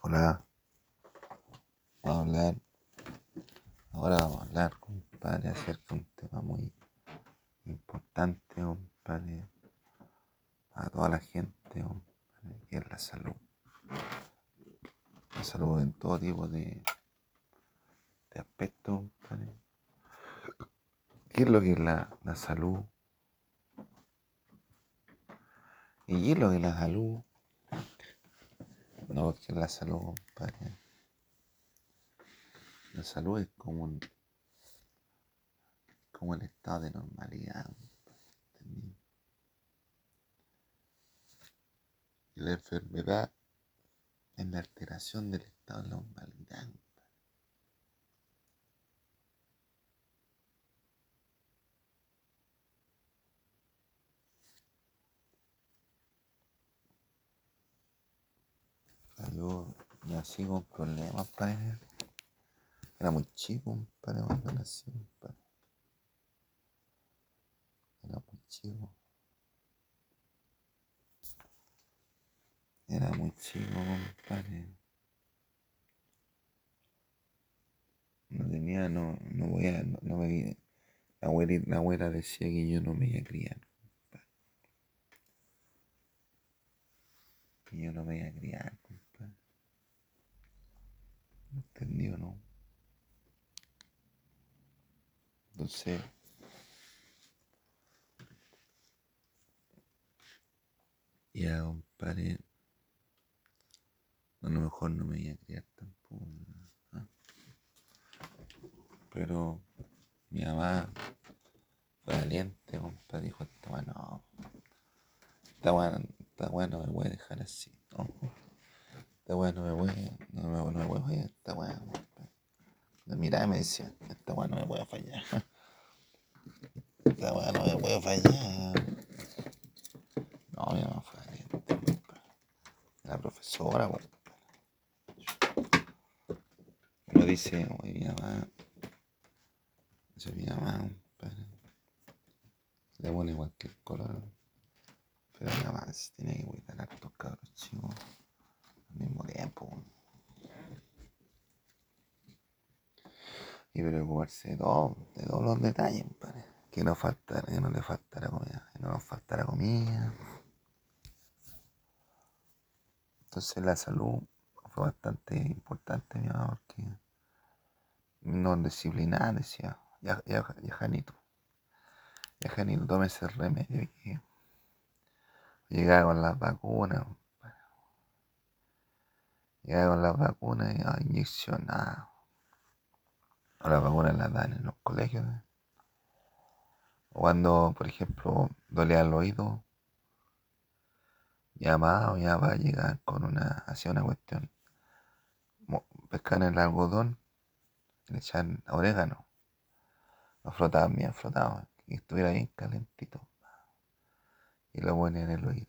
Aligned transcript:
Hola, 0.00 0.44
vamos 2.04 2.18
a 2.18 2.20
hablar, 2.20 2.54
ahora 3.92 4.16
vamos 4.18 4.38
a 4.38 4.42
hablar, 4.42 4.78
compadre, 4.78 5.48
acerca 5.48 5.92
de 5.92 6.00
un 6.00 6.06
tema 6.14 6.40
muy 6.40 6.72
importante, 7.64 8.62
compadre, 8.62 9.48
para 10.72 10.88
toda 10.90 11.08
la 11.08 11.18
gente, 11.18 11.82
compadre, 11.82 12.66
que 12.70 12.76
es 12.76 12.88
la 12.88 12.98
salud. 12.98 13.34
La 15.34 15.42
salud 15.42 15.80
en 15.80 15.92
todo 15.92 16.20
tipo 16.20 16.46
de, 16.46 16.80
de 18.30 18.40
aspectos, 18.40 19.00
compadre. 19.00 19.52
¿Qué 21.30 21.42
es 21.42 21.48
lo 21.48 21.60
que 21.60 21.72
es 21.72 21.78
la, 21.80 22.16
la 22.22 22.36
salud? 22.36 22.84
¿Y 26.06 26.22
qué 26.22 26.32
es 26.32 26.38
lo 26.38 26.50
que 26.50 26.56
es 26.56 26.62
la 26.62 26.78
salud? 26.78 27.20
No, 29.08 29.32
porque 29.32 29.52
la 29.52 29.68
salud, 29.68 30.14
compadre. 30.34 30.78
La 32.92 33.02
salud 33.02 33.40
es 33.40 33.48
como 33.56 33.84
un, 33.84 34.00
como 36.12 36.34
el 36.34 36.42
estado 36.42 36.80
de 36.80 36.90
normalidad. 36.90 37.64
compadre. 37.64 38.94
Y 42.34 42.40
la 42.40 42.52
enfermedad 42.52 43.32
es 44.36 44.46
la 44.46 44.58
alteración 44.58 45.30
del 45.30 45.42
estado 45.42 45.82
de 45.82 45.88
normalidad. 45.88 46.68
Yo 59.34 59.74
nací 60.06 60.44
con 60.44 60.64
problemas, 60.64 61.28
padre. 61.36 61.78
Era 62.98 63.10
muy 63.10 63.24
chico, 63.34 63.70
compadre, 63.72 64.22
cuando 64.26 64.52
nací, 64.52 64.90
compadre. 64.90 65.36
Era 68.02 68.22
muy 68.30 68.40
chico. 68.48 68.90
Era 72.88 73.10
muy 73.12 73.30
chico, 73.36 73.74
compadre. 73.74 74.66
No 78.30 78.48
tenía, 78.50 78.88
no, 78.88 79.18
no 79.30 79.46
voy 79.46 79.66
a, 79.66 79.82
no, 79.82 79.98
no 80.02 80.16
me, 80.18 80.56
la 81.20 81.28
abuela, 81.28 81.62
la 81.66 81.76
abuela 81.78 82.10
decía 82.10 82.48
que 82.48 82.68
yo 82.70 82.80
no 82.80 82.94
me 82.94 83.06
iba 83.06 83.20
a 83.20 83.24
criar, 83.24 83.58
compadre. 84.10 84.26
Que 87.64 87.78
yo 87.78 87.92
no 87.92 88.04
me 88.04 88.18
iba 88.18 88.28
a 88.28 88.32
criar. 88.32 88.77
¿Me 91.58 91.64
entendió, 91.64 92.16
no? 92.16 92.40
Entonces, 95.50 96.00
ya, 101.34 101.62
compadre, 101.62 102.38
a 104.42 104.48
lo 104.48 104.60
mejor 104.60 104.92
no 104.92 105.04
me 105.04 105.18
iba 105.18 105.34
a 105.34 105.36
criar 105.38 105.64
tampoco. 105.74 106.26
Pero 109.12 109.60
mi 110.30 110.44
mamá 110.44 110.92
fue 112.04 112.14
valiente, 112.14 112.78
compadre, 112.78 113.26
dijo, 113.26 113.42
esta 113.42 113.70
weá 113.70 113.82
no, 113.82 114.24
esta 115.56 115.72
weá, 115.72 116.00
esta 116.20 116.50
weá 116.50 116.68
no 116.68 116.78
me 116.78 116.86
voy 116.86 117.08
a 117.08 117.10
dejar 117.10 117.42
así, 117.42 117.72
no. 117.90 118.06
Esta 119.28 119.36
weá 119.36 119.52
no 119.52 119.60
me 119.60 119.72
voy, 119.72 119.90
no 120.32 120.42
me, 120.44 120.72
no 120.72 120.78
me 120.78 120.86
voy 120.86 120.98
a 121.00 121.02
fallar, 121.02 121.26
esta 121.26 121.52
weá, 121.52 121.82
miraba 123.04 123.44
y 123.44 123.48
me 123.48 123.58
decía, 123.58 123.92
esta 124.08 124.32
weá 124.32 124.48
no 124.48 124.56
me 124.56 124.66
puede 124.66 124.86
fallar. 124.86 125.22
Esta 127.04 127.34
weá 127.34 127.52
no 127.52 127.66
me 127.66 127.76
puede 127.76 128.00
fallar. 128.00 128.86
No, 130.52 130.66
mi 130.72 130.80
mamá 130.80 131.02
fue 131.02 131.46
compadre. 131.50 132.02
La 133.02 133.18
profesora, 133.18 133.90
compadre. 133.90 134.08
Uno 137.08 137.24
dice, 137.26 137.68
oye, 137.82 137.92
mi 137.92 138.06
mamá, 138.06 138.48
dice 140.14 140.32
mi 140.32 140.46
mamá, 140.46 140.88
compadre. 141.18 141.46
Le 142.96 143.12
pone 143.12 143.36
cualquier 143.36 143.76
color. 143.84 144.22
Pero 145.38 145.50
mi 145.54 145.64
mamá 145.64 145.86
tiene 146.16 146.34
que 146.38 146.44
cuidar 146.46 146.80
a 146.80 146.84
estos 146.84 147.12
cabros 147.18 147.54
chicos 147.54 147.94
al 148.90 148.96
mismo 148.96 149.24
tiempo. 149.24 149.84
Y 153.72 153.82
preocuparse 153.82 154.50
de 154.50 154.56
todo, 154.56 154.96
de 155.14 155.26
todos 155.26 155.44
los 155.44 155.62
detalles. 155.62 156.04
Que 156.70 156.84
no 156.84 156.94
faltara, 156.94 157.42
que 157.42 157.60
no 157.60 157.70
le 157.70 157.82
faltara 157.82 158.28
comida, 158.28 158.70
que 158.72 158.78
no 158.80 158.92
nos 158.92 159.02
faltara 159.02 159.44
comida. 159.44 160.12
Entonces 163.24 163.64
la 163.64 163.76
salud 163.76 164.22
fue 164.70 164.84
bastante 164.84 165.36
importante, 165.36 166.18
mi 166.18 166.28
mamá, 166.28 166.48
porque 166.66 166.82
no 168.22 168.56
disciplinada, 168.56 169.32
decía, 169.32 169.78
ya, 170.00 170.22
ya, 170.24 170.46
ya 170.62 170.74
Janito, 170.74 171.14
ya 172.40 172.50
Janito, 172.50 172.86
tome 172.86 173.06
ese 173.06 173.28
remedio 173.28 173.88
que 174.02 174.20
llegaba 175.68 176.12
con 176.12 176.22
las 176.22 176.38
vacunas, 176.38 177.04
llegaba 179.62 179.94
con 179.94 180.02
las 180.02 180.16
vacunas 180.16 180.74
y 180.74 181.04
inyeccionadas. 181.04 182.08
O 183.60 183.68
las 183.68 183.82
vacunas 183.82 184.16
las 184.16 184.32
dan 184.32 184.52
en 184.52 184.64
los 184.64 184.74
colegios. 184.82 185.26
¿eh? 185.26 185.42
Cuando, 187.10 187.74
por 187.76 187.88
ejemplo, 187.88 188.50
dolía 188.68 189.00
el 189.00 189.12
oído, 189.12 189.64
mi 191.54 191.66
mamá 191.66 192.12
o 192.12 192.14
mi 192.16 192.24
papá 192.24 192.54
llegaban 192.54 193.00
con 193.04 193.24
una, 193.24 193.64
hacía 193.66 193.90
una 193.90 194.04
cuestión, 194.04 194.50
pescaban 196.08 196.52
el 196.52 196.58
algodón 196.58 197.18
y 198.06 198.12
le 198.12 198.18
echaban 198.18 198.62
orégano, 198.68 199.26
lo 200.44 200.52
frotaban 200.52 200.94
bien 200.94 201.12
frotado, 201.12 201.66
que 201.86 201.96
estuviera 201.96 202.30
bien 202.30 202.46
calentito, 202.54 203.28
y 204.72 204.80
lo 204.80 204.94
ponían 204.94 205.30
en 205.30 205.38
el 205.38 205.46
oído. 205.46 205.66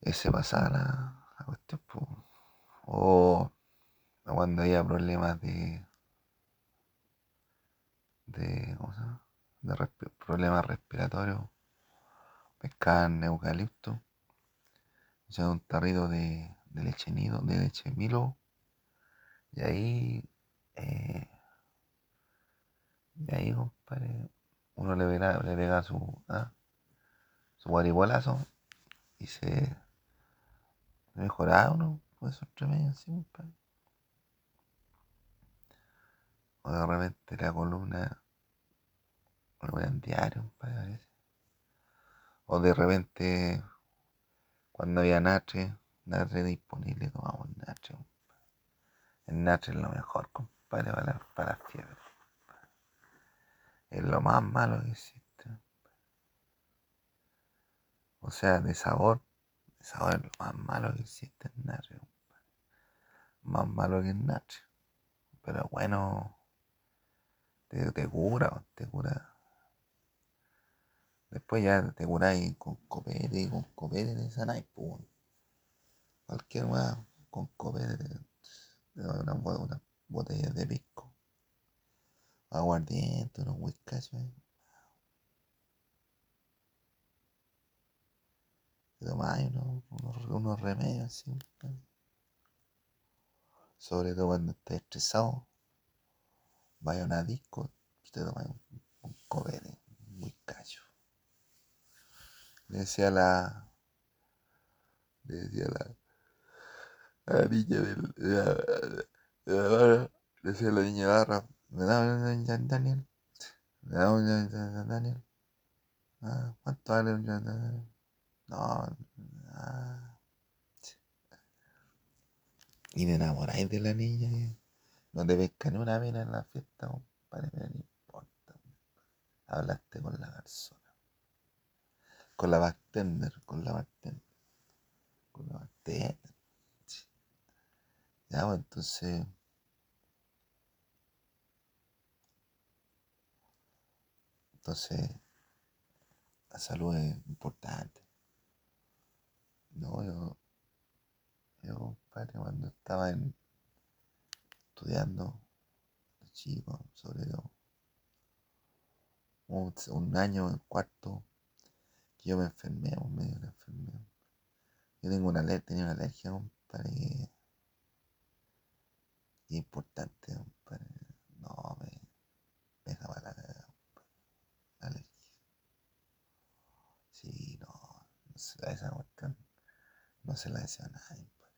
Y 0.00 0.12
se 0.12 0.32
pasaba 0.32 0.68
la 0.70 1.19
cuestión, 1.50 1.80
po. 1.86 2.24
O 2.84 3.50
cuando 4.24 4.62
había 4.62 4.84
problemas 4.84 5.40
de, 5.40 5.84
de, 8.26 8.76
¿cómo 8.78 8.92
se? 8.94 9.00
De 9.62 9.74
problemas 10.24 10.64
respiratorios, 10.64 11.40
pescaban 12.58 13.22
eucalipto, 13.24 14.00
echaban 15.28 15.52
un 15.52 15.60
tarrito 15.60 16.08
de, 16.08 16.56
de 16.66 16.82
leche 16.84 17.10
nido, 17.10 17.40
de 17.42 17.58
leche 17.58 17.90
Milo, 17.90 18.38
y 19.52 19.60
ahí, 19.62 20.30
eh, 20.76 21.28
y 23.16 23.34
ahí, 23.34 23.52
compadre, 23.52 24.30
uno 24.76 24.94
le 24.94 25.06
pega, 25.06 25.40
le 25.42 25.56
pega 25.56 25.82
su, 25.82 26.24
ah, 26.28 26.52
su 27.58 27.68
guaribolazo 27.68 28.46
y 29.18 29.26
se 29.26 29.76
mejoraba 31.20 31.70
uno, 31.70 32.00
pues 32.18 32.36
esos 32.36 32.48
remedios 32.56 32.96
así, 32.96 33.10
compadre. 33.12 33.52
O 36.62 36.72
de 36.72 36.86
repente 36.86 37.36
la 37.36 37.52
columna, 37.52 38.22
lo 39.60 40.40
compadre, 40.40 40.76
a 40.78 40.84
veces. 40.86 41.08
O 42.46 42.60
de 42.60 42.74
repente, 42.74 43.62
cuando 44.72 45.00
había 45.00 45.20
natri, 45.20 45.72
natri 46.04 46.42
disponible, 46.42 47.10
tomamos 47.10 47.48
compadre. 47.56 48.04
El 49.26 49.44
natri 49.44 49.74
es 49.74 49.80
lo 49.80 49.88
mejor, 49.90 50.30
compadre, 50.32 50.92
para 50.92 51.18
para 51.34 51.50
la 51.50 51.56
fiebre. 51.68 51.96
Es 53.90 54.04
lo 54.04 54.20
más 54.20 54.42
malo 54.42 54.82
que 54.82 54.90
existe. 54.90 55.20
O 58.20 58.30
sea, 58.30 58.60
de 58.60 58.74
sabor, 58.74 59.20
sabor 59.82 60.30
más 60.38 60.54
malo 60.54 60.94
que 60.94 61.02
existe 61.02 61.48
el 61.48 61.54
compadre. 61.54 62.00
Más 63.42 63.68
malo 63.68 64.00
que 64.02 64.08
el 64.10 64.24
natri. 64.24 64.56
Pero 65.42 65.68
bueno, 65.72 66.36
te, 67.68 67.90
te 67.92 68.06
cura, 68.06 68.62
te 68.74 68.86
cura. 68.86 69.34
Después 71.30 71.64
ya 71.64 71.90
te 71.92 72.06
curáis 72.06 72.54
con 72.56 72.76
copete 72.86 73.40
y 73.40 73.48
con 73.48 73.62
copete 73.74 74.14
te 74.14 74.30
sanáis, 74.30 74.64
pues. 74.74 75.00
Cualquier 76.26 76.64
weá 76.64 76.96
con 77.28 77.46
copete 77.58 77.98
te, 77.98 78.08
da 78.94 79.20
una, 79.20 79.34
bo- 79.34 79.58
una 79.58 79.80
botella 80.08 80.50
de 80.50 80.66
pisco. 80.66 81.14
Aguardiente, 82.50 83.42
unos 83.42 83.56
whiskas, 83.58 84.10
Te 89.00 89.06
tomáis 89.06 89.50
unos, 89.50 90.26
unos 90.28 90.60
remedios, 90.60 91.12
sí. 91.12 91.36
Sobre 93.78 94.14
todo 94.14 94.28
cuando 94.28 94.52
estás 94.52 94.76
estresado, 94.76 95.48
vaya 96.80 97.02
a 97.02 97.06
una 97.06 97.24
disco 97.24 97.72
y 98.04 98.10
te 98.10 98.20
tomas 98.20 98.46
un, 98.46 98.60
un 99.00 99.16
copete 99.28 99.80
muy 100.08 100.36
cacho. 100.44 100.82
Le 102.68 102.78
decía 102.78 103.10
la. 103.10 103.70
Le 105.24 105.34
decía 105.36 105.64
la. 105.68 105.96
A 107.26 107.32
la 107.38 107.46
niña 107.48 107.80
del. 107.80 109.08
barra, 109.46 110.10
le 110.42 110.50
decía 110.52 110.70
la 110.70 110.82
niña 110.82 111.06
barra, 111.08 111.46
¿me 111.70 111.84
da 111.84 112.00
un 112.02 112.68
Daniel? 112.68 113.06
¿Me 113.82 113.96
da 113.96 114.12
un 114.12 114.88
Daniel? 114.88 115.22
Ah, 116.22 116.56
¿Cuánto 116.62 116.92
vale 116.92 117.14
un 117.14 117.26
Daniel? 117.26 117.89
No, 118.50 118.96
ah. 119.54 120.18
Y 122.92 123.06
te 123.06 123.14
enamoráis 123.14 123.68
de 123.70 123.80
la 123.80 123.94
niña 123.94 124.28
y 124.28 124.58
no 125.12 125.24
te 125.24 125.36
pesca 125.36 125.70
ni 125.70 125.78
una 125.78 126.00
mina 126.00 126.22
en 126.22 126.32
la 126.32 126.42
fiesta, 126.44 126.88
compadre, 126.88 127.48
pero 127.52 127.68
no 127.68 127.76
importa. 127.76 128.54
Hablaste 129.46 130.02
con 130.02 130.20
la 130.20 130.32
persona. 130.32 130.80
Con 132.34 132.50
la 132.50 132.58
bartender, 132.58 133.32
con 133.44 133.64
la 133.64 133.72
bartender. 133.72 134.22
Con 135.30 135.48
la 135.48 135.58
bartender. 135.58 136.18
Ya, 138.30 138.46
pues 138.46 138.58
entonces. 138.58 139.26
Entonces, 144.54 145.10
la 146.50 146.58
salud 146.58 146.96
es 146.96 147.16
importante. 147.28 147.99
No, 149.74 150.02
yo, 150.04 150.36
yo, 151.62 151.74
compadre, 151.78 152.38
cuando 152.38 152.66
estaba 152.68 153.08
en, 153.10 153.34
estudiando, 154.68 155.38
chico, 156.32 156.80
sobre 156.94 157.26
todo, 157.26 157.50
un, 159.48 159.74
un 159.90 160.16
año 160.16 160.48
en 160.48 160.56
cuarto, 160.66 161.22
que 162.18 162.30
yo 162.30 162.38
me 162.38 162.44
enfermé, 162.46 162.92
me 163.10 163.24
dio 163.26 163.38
una. 163.40 164.06
Yo 165.02 165.10
tengo 165.10 165.28
una 165.28 165.40
tenía 165.60 165.84
una 165.84 165.92
alergia, 165.92 166.30
compadre, 166.30 166.90
que- 166.94 167.30
importante, 169.50 170.34
compadre. 170.34 170.86
No, 171.40 171.76
me, 171.80 171.90
dejaba 172.86 173.16
la 173.22 173.30
la 174.80 174.88
alergia. 174.88 175.30
Sí, 177.12 177.56
no, 177.60 177.68
no 177.68 178.38
se 178.38 178.60
la 178.62 178.72
esa 178.72 178.90
cuestión, 178.90 179.36
no 180.22 180.36
se 180.36 180.50
la 180.50 180.60
deseo 180.60 180.86
a 180.86 180.88
nadie, 180.88 181.26
compadre. 181.28 181.54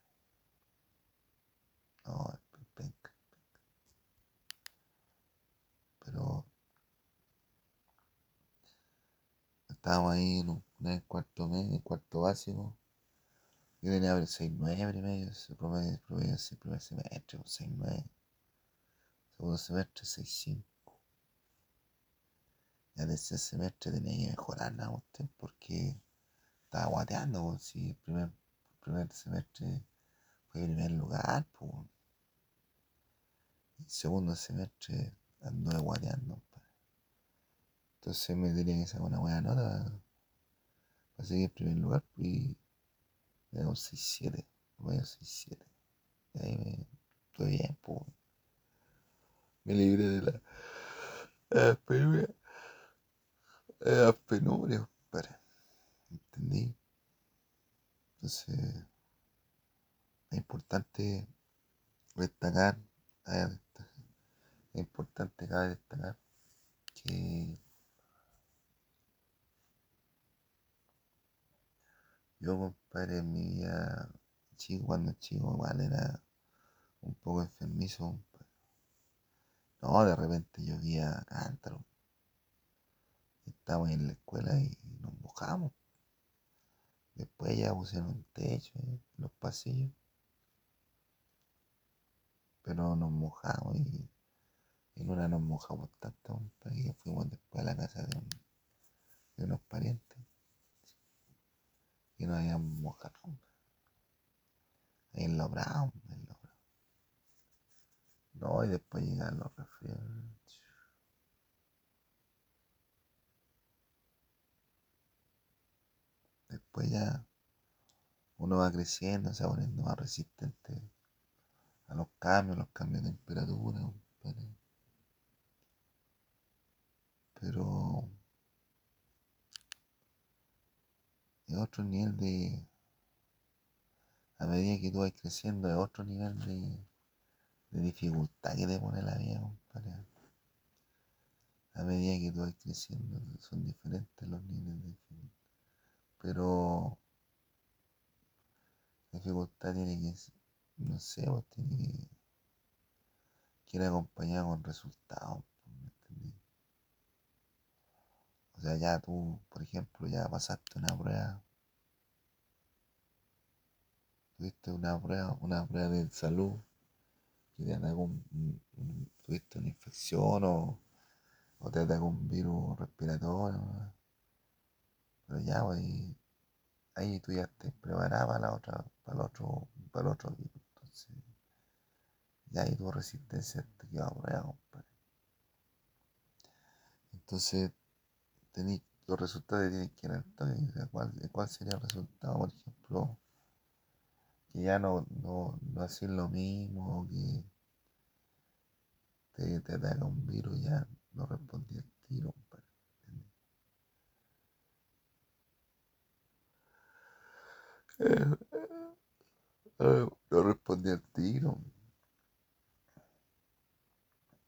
No, 2.06 2.32
es 2.32 2.66
penca, 2.74 3.12
penca. 3.30 3.60
Pero 6.00 6.46
estábamos 9.68 10.12
ahí 10.12 10.38
en, 10.40 10.48
un, 10.50 10.64
en 10.80 10.86
el 10.88 11.04
cuarto 11.04 11.48
medio, 11.48 11.74
el 11.76 11.82
cuarto 11.82 12.20
básico. 12.20 12.76
Yo 13.82 13.90
tenía 13.90 14.14
6-9 14.14 14.90
primero, 14.90 15.32
promedio, 15.58 16.00
promedio 16.06 16.34
ese 16.34 16.56
primer 16.56 16.80
semestre, 16.80 17.38
6-9. 17.40 18.04
Segundo 19.36 19.58
semestre, 19.58 20.04
6-5. 20.04 20.62
Ya 22.94 23.06
tercer 23.06 23.38
semestre 23.38 23.90
tenía 23.92 24.26
que 24.26 24.30
mejorar 24.36 24.72
la 24.74 24.90
usted 24.90 25.26
porque 25.36 25.96
estaba 26.64 26.86
guateando, 26.86 27.42
po, 27.42 27.58
si 27.58 27.90
el 27.90 27.96
primer, 27.96 28.24
el 28.24 28.32
primer 28.82 29.12
semestre 29.12 29.84
fue 30.48 30.62
primer 30.62 30.90
lugar, 30.90 31.46
pues. 31.58 31.72
Segundo 33.86 34.34
semestre 34.36 35.12
anduve 35.40 35.78
guateando, 35.78 36.36
pa. 36.50 36.62
Entonces 37.96 38.36
me 38.36 38.52
tenía 38.52 38.82
que 38.82 38.86
sacar 38.86 39.06
una 39.06 39.18
buena 39.18 39.40
nota 39.40 40.00
para 41.16 41.28
seguir 41.28 41.44
en 41.44 41.50
primer 41.50 41.76
lugar, 41.76 42.02
pues, 42.14 42.28
y 42.28 42.58
me 43.50 43.60
dio 43.60 43.70
un 43.70 43.76
6-7, 43.76 44.46
me 44.78 44.92
dio 44.94 45.02
6-7. 45.02 45.66
Y 46.34 46.38
ahí 46.42 46.56
me 46.56 46.86
estuve 47.28 47.48
bien, 47.48 47.78
pues. 47.80 48.00
Me 49.64 49.74
libré 49.74 50.08
de 50.08 50.22
la, 50.22 50.42
de 51.50 51.66
las 51.66 51.76
penurias. 51.78 52.32
Entonces, 58.22 58.86
es 60.30 60.38
importante 60.38 61.26
destacar, 62.14 62.78
es 63.26 63.58
importante 64.74 65.48
cabe 65.48 65.70
destacar 65.70 66.16
que 66.94 67.58
yo, 72.38 72.56
compadre, 72.56 73.18
en 73.18 73.32
mi 73.32 73.42
vida 73.42 74.08
chico, 74.56 74.86
cuando 74.86 75.14
chico, 75.14 75.54
igual 75.54 75.80
era 75.80 76.22
un 77.00 77.14
poco 77.16 77.42
enfermizo. 77.42 78.20
No, 79.80 80.04
de 80.04 80.14
repente 80.14 80.62
llovía 80.62 81.24
cántaro. 81.26 81.84
Estábamos 83.46 83.90
en 83.90 84.06
la 84.06 84.12
escuela 84.12 84.56
y 84.60 84.78
nos 85.00 85.12
mojamos. 85.14 85.72
Después 87.14 87.56
ya 87.56 87.72
pusieron 87.74 88.08
un 88.08 88.24
techo 88.32 88.72
en 88.78 89.02
los 89.18 89.30
pasillos. 89.32 89.92
Pero 92.62 92.96
nos 92.96 93.10
mojamos 93.10 93.76
y 93.76 94.08
en 94.96 95.10
una 95.10 95.28
nos 95.28 95.40
mojamos 95.40 95.90
tanto, 95.98 96.40
que 96.60 96.94
fuimos 97.02 97.28
después 97.30 97.64
a 97.64 97.66
la 97.66 97.76
casa 97.76 98.02
de, 98.02 98.20
de 99.36 99.44
unos 99.44 99.60
parientes 99.62 100.18
y 102.22 102.26
nos 102.26 102.38
habíamos 102.38 102.70
mojado. 102.78 103.18
Ahí 105.12 105.24
en 105.24 105.36
los 105.36 105.50
Brown, 105.50 105.92
en 106.10 106.26
los 106.26 106.40
Brown. 106.40 106.56
No, 108.34 108.64
y 108.64 108.68
después 108.68 109.04
llegan 109.04 109.38
los 109.38 109.54
resfriados. 109.56 110.41
Después 116.72 116.90
ya 116.90 117.26
uno 118.38 118.56
va 118.56 118.72
creciendo, 118.72 119.34
se 119.34 119.44
va 119.44 119.50
poniendo 119.50 119.82
más 119.82 119.94
resistente 119.94 120.82
a 121.88 121.94
los 121.94 122.08
cambios, 122.18 122.56
los 122.56 122.70
cambios 122.70 123.04
de 123.04 123.10
temperatura, 123.10 123.82
compadre. 123.82 124.48
Pero 127.34 128.08
es 131.46 131.56
otro 131.58 131.84
nivel 131.84 132.16
de. 132.16 132.66
A 134.38 134.46
medida 134.46 134.80
que 134.80 134.90
tú 134.90 135.00
vas 135.00 135.12
creciendo, 135.12 135.68
es 135.68 135.76
otro 135.76 136.04
nivel 136.04 136.38
de, 136.38 136.78
de 137.70 137.80
dificultad 137.82 138.56
que 138.56 138.66
te 138.66 138.80
pone 138.80 139.02
la 139.02 139.18
vida, 139.18 139.40
compadre. 139.40 140.06
A 141.74 141.84
medida 141.84 142.18
que 142.18 142.32
tú 142.32 142.40
vas 142.40 142.54
creciendo, 142.54 143.20
son 143.40 143.62
diferentes 143.62 144.26
los 144.26 144.42
niveles 144.44 144.82
de 144.82 144.88
dificultad. 144.88 145.41
Pero 146.22 146.98
la 149.12 149.20
dificultad 149.20 149.74
tiene 149.74 149.96
que, 150.00 150.12
no 150.78 150.98
sé, 150.98 151.22
pues 151.24 151.44
tiene 151.50 151.76
que, 151.78 153.76
ir 153.76 153.82
acompañada 153.82 154.44
con 154.44 154.62
resultados, 154.62 155.42
pues, 155.64 156.16
¿me? 156.20 156.32
O 158.56 158.60
sea, 158.62 158.76
ya 158.78 158.98
tú, 158.98 159.38
por 159.50 159.60
ejemplo, 159.62 160.06
ya 160.08 160.26
pasaste 160.26 160.78
una 160.78 160.96
prueba, 160.96 161.42
tuviste 164.36 164.70
una 164.70 165.00
prueba, 165.00 165.38
una 165.40 165.66
prueba 165.66 165.88
de 165.88 166.10
salud, 166.10 166.60
que 167.56 167.64
te 167.64 167.74
atacó 167.74 168.02
un, 168.02 168.24
un- 168.32 168.62
un- 168.76 169.10
tuviste 169.22 169.58
una 169.58 169.68
infección 169.68 170.44
o, 170.44 170.78
o 171.60 171.70
te 171.70 171.80
atacó 171.80 172.06
un 172.06 172.28
virus 172.28 172.78
respiratorio, 172.78 173.58
¿no? 173.58 173.94
Pero 175.32 175.44
ya, 175.44 175.64
pues, 175.64 175.80
ahí, 176.94 177.20
tú 177.20 177.32
ya 177.32 177.44
estés 177.44 177.72
preparada 177.80 178.26
para 178.26 178.58
para 178.58 178.84
el 179.16 179.20
otro, 179.20 179.68
para 179.90 180.06
el 180.06 180.12
otro 180.12 180.30
virus, 180.32 180.62
entonces, 180.74 181.08
ya 182.50 182.62
ahí 182.62 182.76
tu 182.76 182.90
resistencia 182.92 183.66
te 183.78 183.88
queda 183.88 184.08
a 184.08 184.10
prueba, 184.10 184.42
compadre. 184.42 184.86
Entonces, 187.14 187.72
tení, 188.52 188.82
los 189.06 189.18
resultados 189.18 189.70
tienen 189.70 189.88
que 189.90 190.06
ir 190.06 190.12
al 190.12 190.90
¿cuál, 190.90 191.12
cuál 191.32 191.48
sería 191.48 191.76
el 191.76 191.80
resultado, 191.80 192.36
por 192.36 192.48
ejemplo? 192.52 193.18
que 194.52 194.62
ya 194.62 194.78
no, 194.78 195.06
no, 195.22 195.58
no 195.62 195.80
haces 195.80 196.10
lo 196.10 196.28
mismo, 196.28 197.08
que 197.08 197.42
te, 199.32 199.60
te 199.60 199.74
ataca 199.76 200.04
un 200.04 200.26
virus, 200.26 200.60
ya 200.60 200.86
no 201.14 201.24
respondí 201.24 201.78
al 201.78 201.90
tiro, 202.06 202.34
¿entiendes? 208.02 208.38
Ah, 209.78 210.08
no 210.30 210.42
respondí 210.42 210.90
al 210.90 211.02
tiro. 211.12 211.58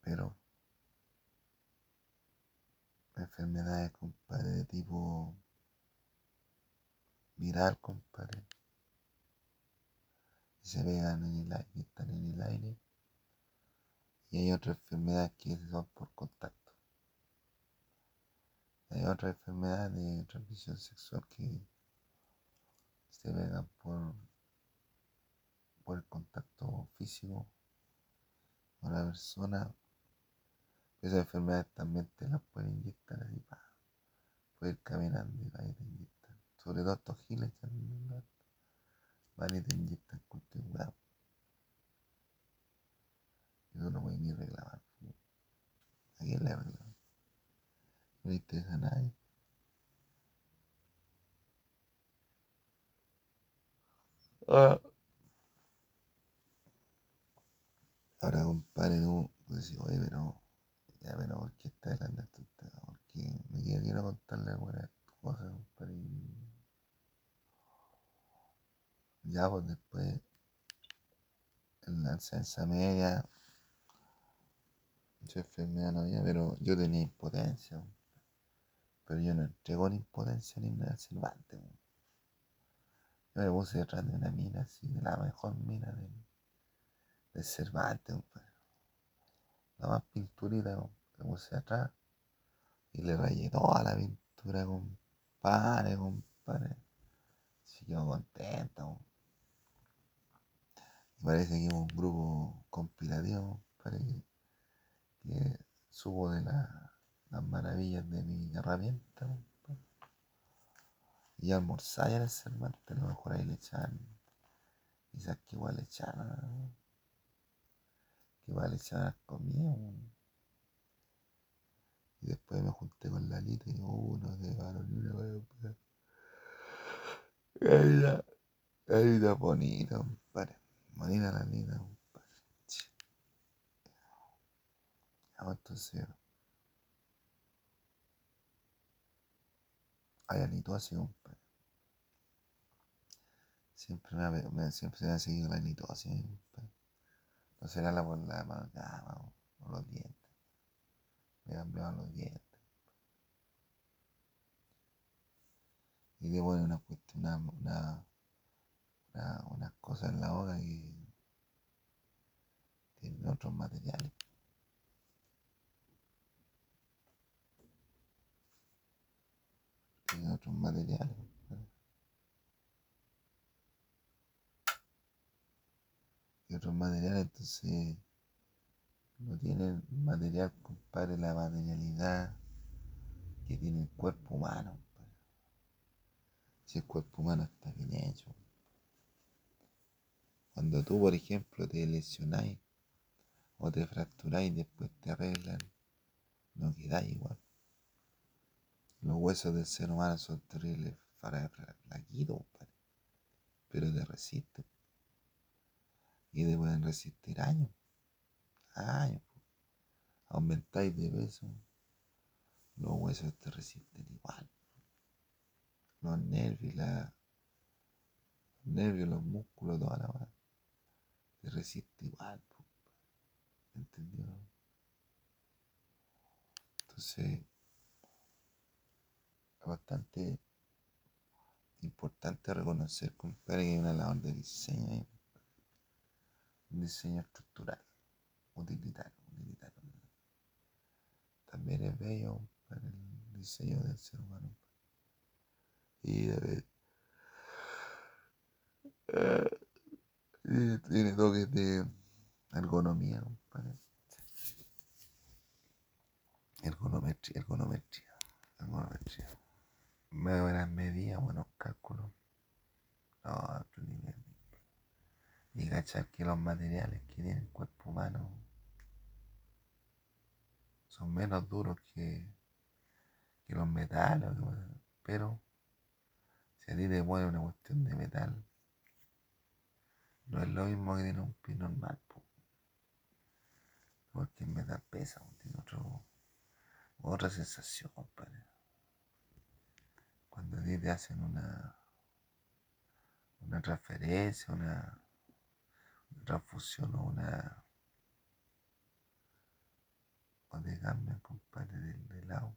Pero 0.02 0.36
enfermedades, 3.16 3.90
compadre, 3.92 4.48
de 4.50 4.64
tipo 4.64 5.34
viral, 7.36 7.78
compadre. 7.80 8.44
Se 10.62 10.82
pegan 10.82 11.24
en 11.24 11.40
el 11.46 11.52
aire, 11.52 11.80
están 11.80 12.10
en 12.10 12.34
el 12.34 12.42
aire. 12.42 12.78
Y 14.30 14.38
hay 14.38 14.52
otras 14.52 14.78
enfermedades 14.78 15.32
que 15.38 15.56
son 15.70 15.86
por 15.94 16.12
contacto. 16.14 16.72
Hay 18.90 19.04
otras 19.04 19.36
enfermedades 19.36 19.94
de 19.94 20.24
transmisión 20.24 20.76
sexual 20.78 21.26
que 21.28 21.60
se 23.14 23.32
pegan 23.32 23.66
por, 23.78 24.14
por 25.84 25.98
el 25.98 26.04
contacto 26.04 26.88
físico 26.96 27.46
con 28.80 28.92
la 28.92 29.04
persona. 29.04 29.74
Esas 31.00 31.20
enfermedades 31.20 31.66
también 31.74 32.06
te 32.16 32.28
las 32.28 32.40
pueden 32.52 32.72
inyectar 32.78 33.22
así, 33.22 33.40
pa. 33.40 33.58
Puedes 34.58 34.76
ir 34.76 34.82
caminando 34.82 35.42
y 35.42 35.50
te 35.50 35.84
inyectan. 35.84 36.36
Sobre 36.56 36.82
todo 36.82 36.94
estos 36.94 37.18
giles 37.26 37.52
que 37.60 37.66
van 39.36 39.54
y 39.54 39.60
te 39.60 39.74
inyectan 39.74 40.22
cualquier 40.28 40.64
weá. 40.68 40.92
Y 43.74 43.78
tú 43.78 43.90
no 43.90 44.02
puedes 44.02 44.20
ni 44.20 44.32
reclamar. 44.32 44.80
¿A 46.18 46.24
quién 46.24 46.42
le 46.44 46.56
reclama? 46.56 46.94
No 48.22 48.30
le 48.30 48.36
interesa 48.36 48.74
a 48.74 48.78
nadie. 48.78 49.12
Ah. 54.56 54.80
Ahora, 58.20 58.44
compadre, 58.44 59.00
tú 59.00 59.28
puedes 59.48 59.64
decir, 59.64 59.80
oye, 59.82 59.98
pero, 59.98 60.40
ya, 61.00 61.16
pero, 61.18 61.38
¿por 61.40 61.52
qué 61.54 61.66
está 61.66 61.92
hablando 61.92 62.22
esto? 62.22 62.70
Porque 62.86 63.44
me 63.50 63.62
quiero, 63.64 63.82
quiero 63.82 64.02
contarle 64.04 64.54
buenas 64.54 64.90
cosas, 65.20 65.50
compadre. 65.50 65.96
Ya, 69.24 69.50
pues 69.50 69.66
después, 69.66 70.20
en 71.88 72.02
la 72.04 72.12
enseñanza 72.12 72.64
media, 72.64 73.28
yo 75.22 75.40
enfermedad 75.40 75.90
no 75.90 76.00
había, 76.02 76.22
pero 76.22 76.56
yo 76.60 76.76
tenía 76.76 77.02
impotencia. 77.02 77.84
Pero 79.04 79.20
yo 79.20 79.34
no 79.34 79.42
entré 79.42 79.74
con 79.74 79.94
impotencia 79.94 80.62
ni 80.62 80.70
nada 80.70 80.96
Cervantes. 80.96 81.60
Yo 83.34 83.42
me 83.42 83.50
puse 83.50 83.78
detrás 83.78 84.06
de 84.06 84.14
una 84.14 84.30
mina 84.30 84.60
así, 84.62 84.86
de 84.88 85.02
la 85.02 85.16
mejor 85.16 85.56
mina 85.56 85.90
de, 85.90 86.08
de 87.32 87.42
Cervantes, 87.42 88.16
La 89.78 89.88
más 89.88 90.02
pinturita, 90.12 90.76
me 91.16 91.24
puse 91.24 91.56
atrás 91.56 91.90
y 92.92 93.02
le 93.02 93.16
rayé 93.16 93.50
toda 93.50 93.82
la 93.82 93.96
pintura, 93.96 94.64
compadre, 94.64 95.96
compadre. 95.96 96.76
Así 97.64 97.84
quedó 97.84 98.06
contento. 98.06 99.00
Y 101.18 101.24
parece 101.24 101.58
que 101.58 101.74
hubo 101.74 101.80
un 101.82 101.88
grupo 101.88 102.64
compilativo, 102.70 103.60
parece 103.82 104.22
que 105.24 105.58
supo 105.90 106.30
de 106.30 106.42
las 106.42 107.42
maravillas 107.42 108.08
de 108.08 108.22
mi 108.22 108.54
herramienta. 108.54 109.26
Y 111.38 111.52
en 111.52 111.68
el 111.70 112.28
Cervantes, 112.30 112.96
a 112.96 113.00
lo 113.00 113.08
mejor 113.08 113.32
ahí 113.32 113.44
le 113.44 113.54
echan, 113.54 113.98
quizás 115.10 115.36
que 115.46 115.56
igual 115.56 115.76
le 115.76 115.82
echan, 115.82 116.74
que 118.44 118.50
igual 118.52 118.70
le 118.70 118.76
echan 118.76 119.14
comida. 119.26 119.76
Y 122.22 122.28
después 122.28 122.62
me 122.62 122.70
junté 122.70 123.10
con 123.10 123.28
la 123.28 123.40
Lita 123.40 123.68
y 123.68 123.78
uno 123.80 124.36
de 124.36 124.48
y 124.48 124.52
una 124.52 125.76
Ahí 127.60 127.94
está, 127.96 128.24
ahí 128.88 129.16
está 129.16 129.34
bonito, 129.34 129.98
compadre. 129.98 130.56
Bonita 130.94 131.30
la 131.32 131.44
Lita, 131.44 131.78
compadre. 131.78 131.94
Entonces, 135.38 136.06
hay 140.26 140.42
anitosis, 140.42 140.98
compadre. 140.98 141.38
Siempre 143.74 144.16
me, 144.16 144.70
siempre 144.72 144.98
se 144.98 145.06
me 145.06 145.12
ha 145.12 145.18
seguido 145.18 145.48
la 145.48 145.56
anitosis, 145.56 146.12
compadre. 146.12 146.72
No 147.60 147.68
será 147.68 147.92
la 147.92 148.04
por 148.04 148.18
la 148.18 148.40
amalgama 148.40 149.32
o 149.60 149.68
los 149.70 149.88
dientes. 149.88 150.14
Me 151.44 151.54
cambiaban 151.54 151.96
los 151.96 152.12
dientes. 152.12 152.42
Y 156.20 156.28
le 156.28 156.40
ponen 156.40 156.64
una 156.64 156.82
una, 157.14 157.36
una, 157.36 158.06
una, 159.12 159.44
unas 159.50 159.72
cosas 159.80 160.10
en 160.10 160.20
la 160.20 160.32
boca 160.32 160.58
que 160.58 160.94
tienen 163.00 163.28
otros 163.28 163.52
materiales. 163.52 164.12
Otros 170.32 170.54
materiales. 170.54 171.16
Y 176.48 176.54
otros 176.54 176.74
materiales, 176.74 177.22
entonces 177.22 177.96
no 179.18 179.38
tienen 179.38 179.82
material, 179.90 180.52
compadre, 180.62 181.16
la 181.16 181.34
materialidad 181.34 182.34
que 183.46 183.56
tiene 183.56 183.82
el 183.82 183.88
cuerpo 183.90 184.34
humano. 184.34 184.78
Si 186.66 186.78
el 186.78 186.84
cuerpo 186.84 187.22
humano 187.22 187.44
está 187.44 187.72
bien 187.72 187.94
hecho. 187.94 188.34
Cuando 190.52 190.84
tú, 190.84 191.00
por 191.00 191.14
ejemplo, 191.14 191.66
te 191.68 191.86
lesionáis 191.86 192.58
o 193.58 193.70
te 193.70 193.86
fracturáis 193.86 194.52
y 194.52 194.54
después 194.54 194.90
te 195.00 195.10
arreglan, 195.10 195.58
no 196.54 196.72
quedáis 196.74 197.10
igual. 197.10 197.38
Los 199.04 199.16
huesos 199.18 199.54
del 199.54 199.66
ser 199.66 199.90
humano 199.90 200.16
son 200.16 200.40
terribles 200.40 200.96
flaquitos, 201.20 202.42
pero 203.68 203.92
te 203.92 204.02
resisten. 204.02 204.64
Y 206.32 206.46
te 206.46 206.56
pueden 206.56 206.82
resistir 206.82 207.38
años. 207.42 207.70
Años. 208.74 209.22
Aumentáis 210.28 210.96
de 210.96 211.10
peso, 211.10 211.46
los 212.76 212.92
huesos 212.94 213.34
te 213.38 213.50
resisten 213.50 214.06
igual. 214.10 214.50
Los 216.00 216.18
nervios, 216.18 216.74
la, 216.74 217.14
los 218.64 218.74
nervios, 218.74 219.08
los 219.08 219.22
músculos, 219.22 219.80
toda 219.80 219.98
la 219.98 220.08
hora. 220.08 220.28
Te 221.42 221.50
resiste 221.50 222.06
igual. 222.06 222.42
¿Entendió? 223.74 224.40
Entonces, 226.80 227.26
es 227.26 227.53
bastante 229.66 230.38
importante 231.80 232.54
reconocer, 232.54 233.14
compadre, 233.14 233.64
que 233.64 233.70
hay 233.72 233.78
una 233.78 233.92
labor 233.92 234.20
de 234.20 234.32
diseño 234.32 235.06
un 236.74 236.80
diseño 236.80 237.20
estructural, 237.20 237.80
utilitario, 238.54 239.12
utilitario. 239.32 239.82
También 241.46 241.84
es 241.84 241.98
bello 241.98 242.40
para 242.68 242.80
el 242.80 243.32
diseño 243.32 243.80
del 243.82 243.98
ser 243.98 244.20
humano. 244.20 244.56
Y 246.02 246.26
debe, 246.26 246.64
eh, 249.08 249.50
tiene 250.88 251.12
toques 251.12 251.50
de 251.52 251.86
ergonomía, 252.52 253.20
compadre. 253.20 253.78
Ergonometría, 256.62 257.40
ergonometría, 257.40 258.14
ergonometría. 258.58 259.43
Buenas 260.16 260.70
medidas, 260.70 261.20
buenos 261.20 261.46
cálculos. 261.58 262.06
No, 263.24 263.32
otro 263.32 263.82
nivel. 263.82 264.14
Y 265.54 265.68
cachar 265.68 266.06
que 266.06 266.24
los 266.24 266.38
materiales 266.38 267.02
que 267.02 267.16
tiene 267.16 267.38
el 267.38 267.48
cuerpo 267.48 267.90
humano 267.90 268.30
son 270.86 271.12
menos 271.12 271.48
duros 271.48 271.78
que, 271.92 272.32
que 273.44 273.54
los 273.54 273.66
metales, 273.66 274.30
pero 275.02 275.40
si 276.64 276.72
a 276.72 276.76
ti 276.76 276.88
te 276.88 277.02
mueve 277.02 277.26
una 277.26 277.40
cuestión 277.40 277.82
de 277.82 277.96
metal, 277.96 278.44
no 280.26 280.42
es 280.42 280.48
lo 280.48 280.64
mismo 280.66 280.96
que 280.96 281.02
tiene 281.02 281.20
un 281.20 281.34
pin 281.34 281.58
normal, 281.58 281.98
porque 284.12 284.44
el 284.44 284.50
metal 284.50 284.80
pesa, 284.88 285.20
tiene 285.40 285.58
otro, 285.58 286.04
otra 287.02 287.28
sensación, 287.28 287.90
padre. 288.14 288.53
Te 290.84 290.90
hacen 290.90 291.18
una, 291.24 291.74
una 293.40 293.62
transferencia, 293.62 294.52
una, 294.52 295.00
transfusión 296.26 296.94
o 296.94 297.04
una 297.04 297.64
o 300.50 300.60
te 300.60 300.78
cambian, 300.78 301.20
compadre, 301.20 301.78
del, 301.78 302.06
del. 302.06 302.54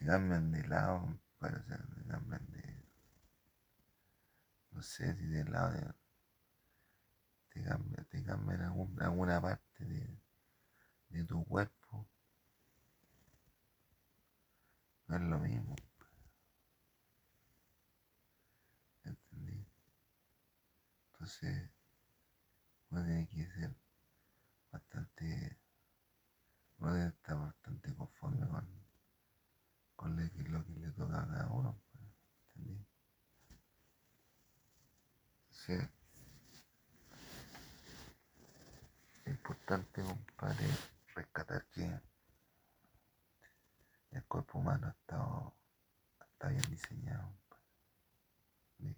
Te 0.00 0.06
cambian 0.06 0.50
de 0.50 0.66
lado, 0.66 1.00
compadre, 1.02 1.60
o 1.60 1.64
sea, 1.66 1.76
te 1.76 2.04
cambian 2.06 2.50
de. 2.52 2.84
No 4.70 4.82
sé 4.82 5.14
si 5.14 5.26
del 5.26 5.52
lado 5.52 5.72
de. 5.72 5.94
Te 7.50 7.62
cambian, 7.62 8.06
te 8.06 8.24
cambian 8.24 8.62
algún, 8.62 9.02
alguna 9.02 9.42
parte 9.42 9.84
de, 9.84 10.18
de 11.10 11.24
tu 11.24 11.44
cuerpo. 11.44 12.08
No 15.06 15.16
es 15.16 15.22
lo 15.22 15.38
mismo. 15.38 15.76
¿Entendí? 19.04 19.66
Entonces, 21.12 21.70
uno 22.88 23.04
tiene 23.04 23.28
que 23.28 23.46
ser 23.50 23.74
bastante, 24.72 25.58
uno 26.78 26.94
debe 26.94 27.08
estar 27.08 27.36
bastante 27.36 27.94
conforme 27.94 28.48
con, 28.48 28.79
con 30.00 30.16
lo 30.16 30.64
que, 30.64 30.72
le 30.80 30.90
toca 30.92 31.20
a 31.20 31.26
cada 31.26 31.46
uno. 31.50 31.78
pues. 31.92 32.78
Entonces, 35.50 35.90
es 39.26 39.30
importante, 39.30 40.02
compadre, 40.02 40.66
rescatar 41.14 41.66
que 41.66 42.00
el 44.12 44.24
cuerpo 44.24 44.58
humano 44.58 44.86
ha 44.86 44.90
estado, 44.90 45.54
está 46.32 46.48
bien 46.48 46.62
diseñado. 46.70 47.22
compadre. 47.22 47.66
Bien, 48.78 48.96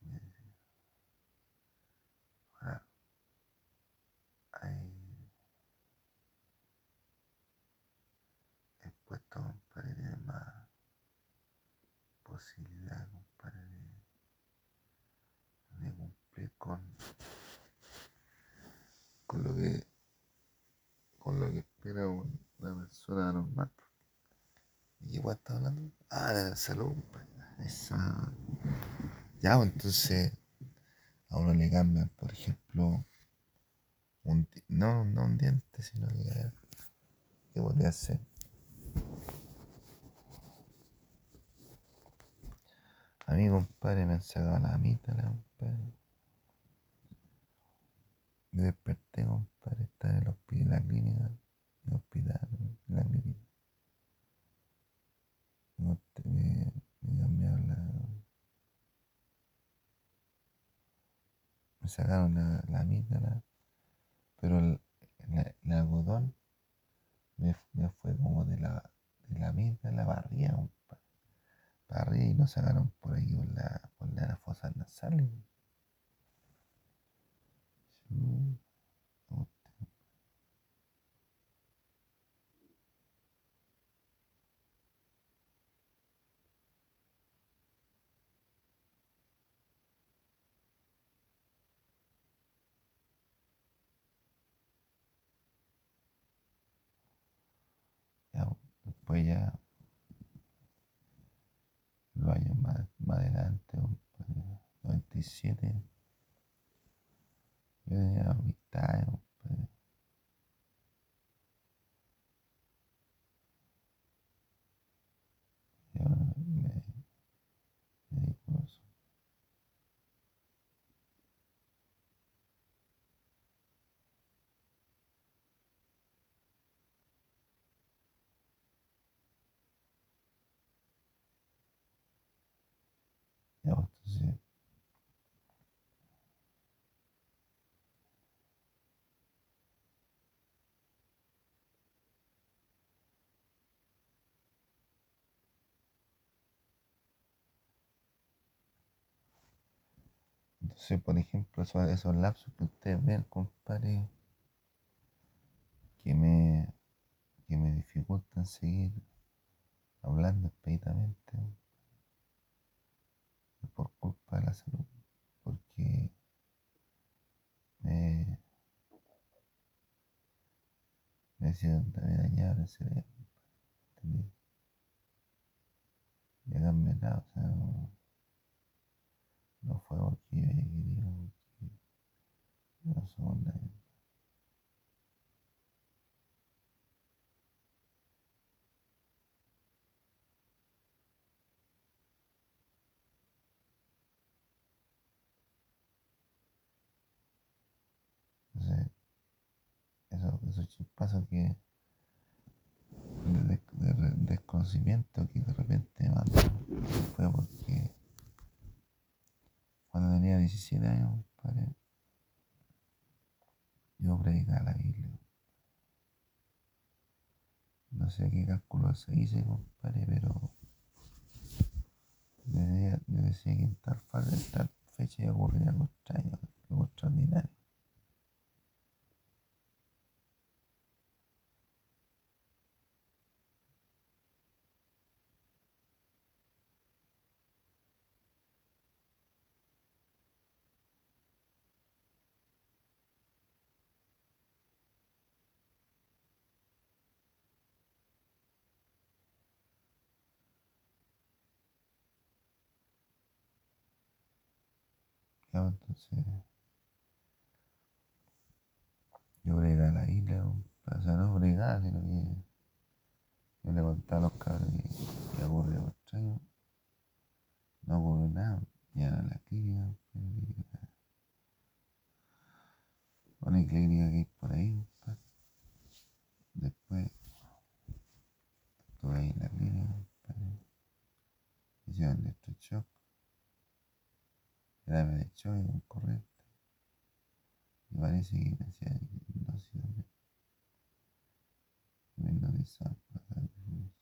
bien 0.00 0.22
diseñado. 0.22 0.58
Ahora, 2.60 2.86
hay 4.60 5.00
expuesto, 9.10 9.42
compadre, 9.42 9.94
tiene 9.94 10.16
más 10.18 10.44
posibilidad, 12.22 13.08
de, 15.78 15.92
cumplir 15.92 16.52
con, 16.58 16.80
con 19.26 19.42
lo 19.42 19.54
que 19.54 19.84
con 21.18 21.40
lo 21.40 21.50
que 21.50 21.58
espera 21.58 22.06
un- 22.08 22.38
una 22.58 22.74
persona 22.76 23.32
normal. 23.32 23.70
¿Y 25.00 25.20
qué 25.20 25.30
está 25.30 25.56
hablando? 25.56 25.90
Ah, 26.10 26.32
la 26.32 26.56
salud, 26.56 26.94
compadre. 26.94 27.26
Esa. 27.58 28.32
Ya, 29.40 29.56
pues, 29.56 29.70
entonces 29.72 30.32
a 31.30 31.38
uno 31.38 31.54
le 31.54 31.70
cambian, 31.70 32.08
por 32.10 32.32
ejemplo, 32.32 33.04
un 34.24 34.48
no, 34.68 35.04
no 35.04 35.24
un 35.24 35.36
diente, 35.38 35.82
sino 35.82 36.06
que 36.08 36.52
¿qué 37.52 37.60
podría 37.60 37.92
ser? 37.92 38.20
A 43.30 43.34
mí, 43.34 43.48
compadre, 43.48 44.06
me 44.06 44.14
han 44.14 44.22
sacado 44.22 44.58
la 44.58 44.74
amígdala, 44.74 45.22
compadre. 45.22 45.94
Me 48.50 48.62
desperté, 48.64 49.24
compadre, 49.24 49.84
estaba 49.84 50.14
en 50.14 50.26
en 50.62 50.70
la 50.70 50.80
clínica, 50.80 51.26
en 51.26 51.38
el 51.86 51.94
hospital, 51.94 52.48
en 52.88 52.96
la 52.96 53.04
clínica. 53.04 53.40
Me, 55.76 55.96
me, 56.24 56.72
me 57.02 57.22
la... 57.68 57.76
Me 61.80 61.88
sacaron 61.88 62.34
la, 62.34 62.64
la 62.68 62.80
pero 64.40 64.58
el, 64.58 64.80
el 65.62 65.72
algodón 65.72 66.34
me, 67.36 67.54
me 67.74 67.88
fue 67.90 68.16
como 68.16 68.44
de 68.44 68.58
la, 68.58 68.90
de 69.28 69.38
la 69.38 69.48
amígdala 69.50 70.04
compadre. 70.04 70.79
Para 71.90 72.02
arriba 72.04 72.24
y 72.24 72.34
lo 72.34 72.46
sacaron 72.46 72.90
por 73.00 73.14
ahí 73.14 73.36
por 73.36 73.52
la, 73.54 73.90
por 73.98 74.08
la 74.14 74.36
fosa 74.38 74.70
nasal. 74.76 75.28
Después 98.84 99.26
ya 99.26 99.59
los 102.20 102.36
años 102.36 102.56
más, 102.58 102.86
más 102.98 103.18
adelante, 103.18 103.78
compadre, 103.80 104.60
97, 104.84 105.82
yo 107.84 107.94
tenía 107.96 108.32
20 108.32 108.78
años, 108.78 109.20
compadre. 109.42 109.68
Yo 115.94 116.02
me, 116.08 116.82
me 118.10 118.20
dedico 118.20 118.52
a 118.52 118.62
eso. 118.62 118.80
Ya, 133.64 133.74
pues, 133.74 134.20
entonces, 134.20 134.40
por 150.98 151.18
ejemplo, 151.18 151.62
esos, 151.62 151.88
esos 151.88 152.14
lapsos 152.14 152.52
que 152.54 152.64
ustedes 152.64 153.04
ven, 153.04 153.22
compadre, 153.24 154.08
que 156.02 156.14
me, 156.14 156.72
que 157.46 157.56
me 157.56 157.72
dificultan 157.72 158.46
seguir 158.46 158.92
hablando 160.02 160.48
expeditamente, 160.48 161.38
por 163.74 163.90
culpa 164.00 164.38
de 164.38 164.46
la 164.46 164.52
salud, 164.52 164.84
porque 165.42 166.10
me, 167.82 168.38
me 171.38 171.50
hicieron 171.50 171.92
dañar 171.92 172.58
el 172.58 172.68
cerebro, 172.68 173.04
¿entendí? 173.96 174.30
Y 176.46 176.56
acá 176.56 176.72
me 176.72 176.94
da, 176.94 177.18
o 177.18 177.32
sea, 177.32 177.99
no 179.62 179.80
fue 179.88 179.98
yo 179.98 180.18
haya 180.42 180.52
querido, 180.54 181.12
porque 181.58 181.72
no 182.84 183.08
somos 183.08 183.36
nadie. 183.42 183.70
Entonces, 198.54 198.90
eso, 200.10 200.40
esos 200.48 200.68
que 201.26 201.56
de, 203.24 203.60
de- 203.72 204.10
desconocimiento 204.26 205.28
que 205.32 205.40
de 205.40 205.52
repente 205.52 205.90
me 205.98 206.10
mandó 206.10 206.40
fue 207.16 207.30
porque 207.30 207.90
cuando 209.90 210.14
tenía 210.14 210.38
17 210.38 210.86
años, 210.86 211.24
compadre, 211.36 211.74
yo 213.98 214.18
predicaba 214.22 214.62
la 214.62 214.74
Biblia. 214.74 215.18
No 217.90 218.08
sé 218.08 218.30
qué 218.30 218.46
cálculo 218.46 218.94
se 218.94 219.14
hice, 219.18 219.44
compadre, 219.44 220.06
pero 220.06 220.54
yo 222.46 223.22
decía, 223.22 223.56
que 223.56 223.64
en 223.64 223.74
tal, 223.76 224.02
en 224.12 224.50
tal 224.52 224.70
fecha 224.96 225.24
y 225.24 225.28
ocurre 225.28 225.68
algo 225.68 225.84
extraño, 225.84 226.38
algo 226.70 226.84
extraordinario. 226.84 227.59
Entonces, 255.52 256.08
yo 259.44 259.56
bregué 259.56 259.84
a 259.84 259.92
la 259.92 260.08
isla, 260.10 260.46
o 260.46 261.02
sea, 261.02 261.16
no 261.16 261.34
bregar, 261.34 261.82
sino 261.82 262.00
que 262.02 262.36
yo 263.62 263.72
le 263.72 263.80
los 264.20 264.32
cabros 264.34 264.68
y, 264.72 265.40
y 265.40 265.44
ocurre. 265.44 265.78
No 267.82 267.98
ocurrió 267.98 268.28
nada, 268.28 268.62
ya 268.94 269.08
a 269.08 269.22
la 269.22 269.38
clínica 273.66 274.10
que 274.10 274.16
hay 274.18 274.24
por 274.38 274.52
ahí, 274.52 274.86
compadre. 275.00 275.20
Después 276.54 277.10
estuve 278.88 279.18
ahí 279.18 279.30
en 279.30 279.38
la 279.40 279.48
clínica, 279.48 279.94
compadre. 280.26 280.58
Hicieron 281.86 282.20
electroshock. 282.20 282.86
Era 284.86 285.04
me 285.04 285.18
de 285.18 285.32
choque 285.34 285.64
con 285.66 285.80
corriente. 285.88 286.26
Y 288.32 288.54
parece 288.54 288.86
que 288.86 289.40
me 289.40 289.52
hacía 289.56 289.82
hipnosis 292.16 292.78
también. 292.78 293.92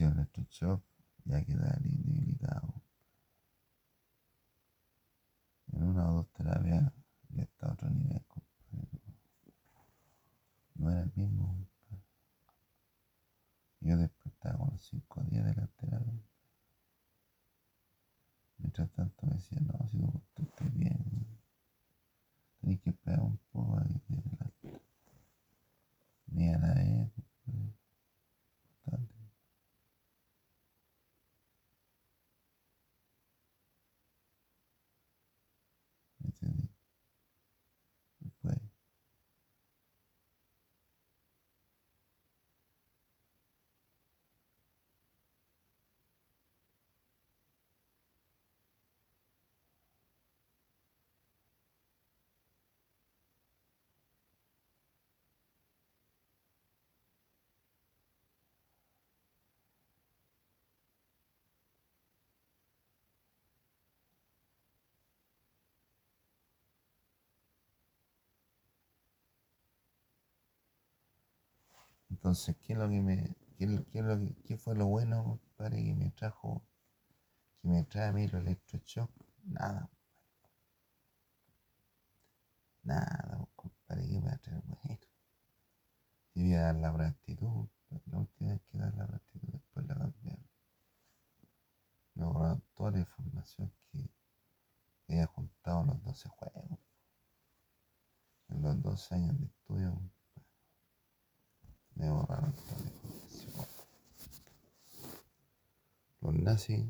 Saber 0.00 0.14
de 0.14 0.22
entonces 0.22 0.54
hicieron 0.54 0.80
electroshock, 0.80 0.82
ya 1.24 1.44
quedaba 1.44 1.76
debilitado. 1.80 2.74
En 5.72 5.82
una 5.82 6.10
o 6.10 6.14
dos 6.14 6.32
terapias 6.32 6.90
ya 7.28 7.42
está 7.42 7.68
a 7.68 7.72
otro 7.72 7.90
nivel. 7.90 8.22
No 10.76 10.90
era 10.90 11.02
el 11.02 11.12
mismo, 11.14 11.48
compadre. 11.48 12.04
Yo 13.80 13.96
después 13.98 14.34
estaba 14.34 14.58
con 14.58 14.70
los 14.72 14.82
cinco 14.82 15.22
días 15.24 15.44
de 15.44 15.54
la 15.54 15.66
terapia. 15.66 16.14
Mientras 18.56 18.90
tanto 18.92 19.26
me 19.26 19.34
decía, 19.34 19.58
no, 19.60 19.86
si 19.88 19.98
tú, 19.98 20.42
estás 20.42 20.74
bien, 20.74 21.04
tenés 22.62 22.80
que 22.80 22.90
esperar 22.90 23.20
un 23.20 23.38
poco 23.52 23.76
a 23.76 23.84
que. 23.84 24.80
Ni 26.28 26.48
a 26.54 26.58
la 26.58 26.72
vez. 26.74 27.10
Bastante. 28.86 29.20
¿Me 36.20 36.28
entendí? 36.28 36.68
Después, 38.20 38.58
entonces, 72.20 72.56
¿qué 72.62 72.74
es 72.74 72.78
lo 72.78 72.88
que 72.88 73.00
me, 73.00 73.34
qué, 73.58 73.66
qué 73.90 74.02
lo 74.02 74.16
que- 74.20 74.34
qué 74.44 74.56
fue 74.56 74.76
lo 74.76 74.86
bueno, 74.86 75.24
compadre, 75.24 75.82
que 75.82 75.94
me 75.94 76.10
trajo, 76.12 76.62
que 77.62 77.68
me 77.68 77.84
trae 77.84 78.08
a 78.08 78.12
mí 78.12 78.24
el 78.24 78.34
electroshock? 78.36 79.10
Nada, 79.44 79.90
nada, 82.84 83.48
compadre, 83.56 84.06
que 84.06 84.20
me 84.20 84.28
va 84.28 84.34
a 84.34 84.38
traer 84.38 84.62
bueno. 84.66 84.98
Si 86.34 86.42
voy 86.42 86.54
a 86.54 86.62
dar 86.62 86.74
la 86.74 86.92
practitud, 86.92 87.68
la 88.06 88.18
última 88.18 88.50
vez 88.50 88.62
que 88.72 88.78
dar 88.78 88.92
la 88.96 89.06
practitud, 89.06 89.48
después 89.52 89.86
la 89.86 89.94
cambiaron. 89.94 90.44
Me 92.14 92.24
borraron 92.24 92.62
toda 92.76 92.92
la 92.92 93.00
información 93.00 93.72
que 93.90 94.08
que 95.06 95.12
había 95.14 95.26
juntado 95.26 95.82
en 95.82 95.88
los 95.88 96.02
12 96.04 96.28
juegos. 96.30 96.78
En 98.50 98.60
los 98.60 98.82
12 98.82 99.14
años 99.14 99.38
de 99.40 99.46
estudio, 99.46 99.98
toda 102.08 102.40
la 102.40 102.48
información. 102.48 103.00
Los 106.20 106.34
nazis 106.34 106.86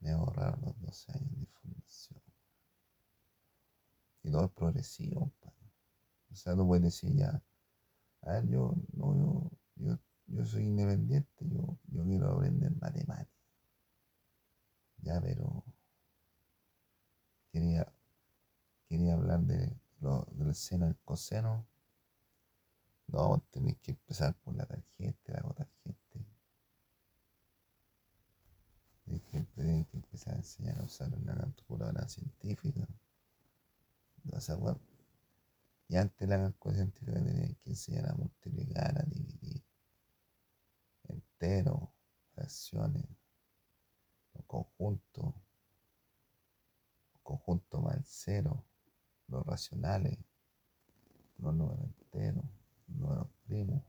me 0.00 0.14
borraron 0.14 0.60
los 0.62 0.80
12 0.80 1.12
años 1.12 1.30
de 1.32 1.40
información. 1.40 2.22
Y 4.22 4.30
todo 4.30 4.44
es 4.44 4.50
progresivo, 4.52 5.20
compadre. 5.20 5.70
O 6.30 6.36
sea, 6.36 6.54
tú 6.54 6.66
puedes 6.66 6.84
decir 6.84 7.14
ya, 7.14 7.42
a 8.22 8.32
ver, 8.32 8.48
yo, 8.48 8.74
no, 8.92 9.14
yo, 9.16 9.50
yo, 9.76 9.98
yo 10.26 10.44
soy 10.44 10.64
independiente, 10.64 11.30
yo, 11.40 11.78
yo 11.88 12.04
quiero 12.04 12.32
aprender 12.32 12.72
matemáticas. 12.80 13.28
Ya, 14.98 15.20
pero 15.20 15.62
quería, 17.52 17.86
quería 18.88 19.14
hablar 19.14 19.40
de 19.40 19.76
lo, 20.00 20.26
del 20.32 20.54
seno 20.54 20.86
y 20.86 20.90
el 20.90 20.96
coseno. 21.04 21.66
No, 23.06 23.42
tenés 23.50 23.78
que 23.78 23.92
empezar 23.92 24.34
por 24.42 24.54
la 24.56 24.66
tangente, 24.66 25.32
la 25.32 25.40
cotangente. 25.42 26.26
Tenés 29.04 29.22
que, 29.22 29.44
que 29.54 29.96
empezar 29.96 30.34
a 30.34 30.38
enseñar 30.38 30.78
a 30.80 30.84
usar 30.84 31.14
una 31.14 31.34
calculadora 31.34 32.08
científica. 32.08 32.86
O 34.32 34.40
sea, 34.40 34.56
bueno, 34.56 34.80
y 35.88 35.96
antes 35.96 36.28
la 36.28 36.38
calculadora 36.38 36.84
científica 36.84 37.24
tenías 37.24 37.56
que 37.62 37.70
enseñar 37.70 38.10
a 38.10 38.14
multiplicar, 38.14 38.98
a 38.98 39.04
dividir, 39.04 39.62
enteros, 41.08 41.88
fracciones, 42.34 43.04
los 44.34 44.44
conjuntos, 44.46 45.34
los 47.12 47.22
conjuntos 47.22 47.82
más 47.82 47.98
cero, 48.04 48.64
los 49.28 49.44
racionales, 49.46 50.18
los 51.38 51.54
números 51.54 51.84
enteros, 51.84 52.44
números 52.88 53.28
primos. 53.46 53.82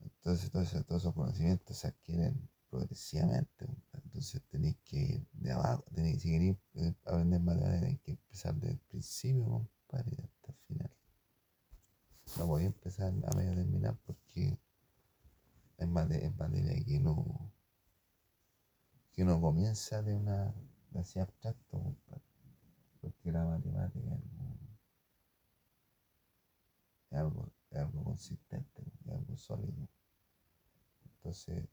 Entonces, 0.00 0.50
todos 0.50 0.74
esos 1.02 1.14
conocimientos 1.14 1.76
se 1.78 1.88
adquieren 1.88 2.48
progresivamente. 2.70 3.66
Entonces, 4.04 4.42
tenéis 4.50 4.76
que 4.84 4.96
ir 4.98 5.26
de 5.32 5.52
abajo, 5.52 5.84
tenéis 5.94 6.16
que 6.16 6.20
seguir 6.22 6.58
eh, 6.74 6.94
aprender 7.04 7.40
matemáticas, 7.40 7.80
tenéis 7.80 8.00
que 8.02 8.10
empezar 8.12 8.54
desde 8.54 8.72
el 8.74 8.78
principio, 8.80 9.44
compadre, 9.46 10.16
hasta 10.22 10.52
el 10.52 10.58
final. 10.66 10.90
No 12.38 12.46
voy 12.46 12.62
a 12.64 12.66
empezar 12.66 13.08
a 13.08 13.36
medio 13.36 13.54
terminar 13.54 13.96
porque 14.06 14.58
es 15.78 15.88
mate- 15.88 16.24
es 16.26 16.36
materia 16.36 16.84
que 16.84 17.00
no, 17.00 17.50
que 19.12 19.24
no 19.24 19.40
comienza 19.40 20.02
de 20.02 20.14
una, 20.14 20.54
de 20.90 21.00
así 21.00 21.18
abstracto, 21.18 21.78
compadre. 21.82 22.22
Porque 23.00 23.32
la 23.32 23.44
matemática 23.44 24.14
es 24.14 24.37
es 27.10 27.18
algo, 27.18 27.50
algo 27.72 28.04
consistente, 28.04 28.82
es 29.04 29.12
algo 29.12 29.36
sólido. 29.36 29.88
Entonces, 31.04 31.68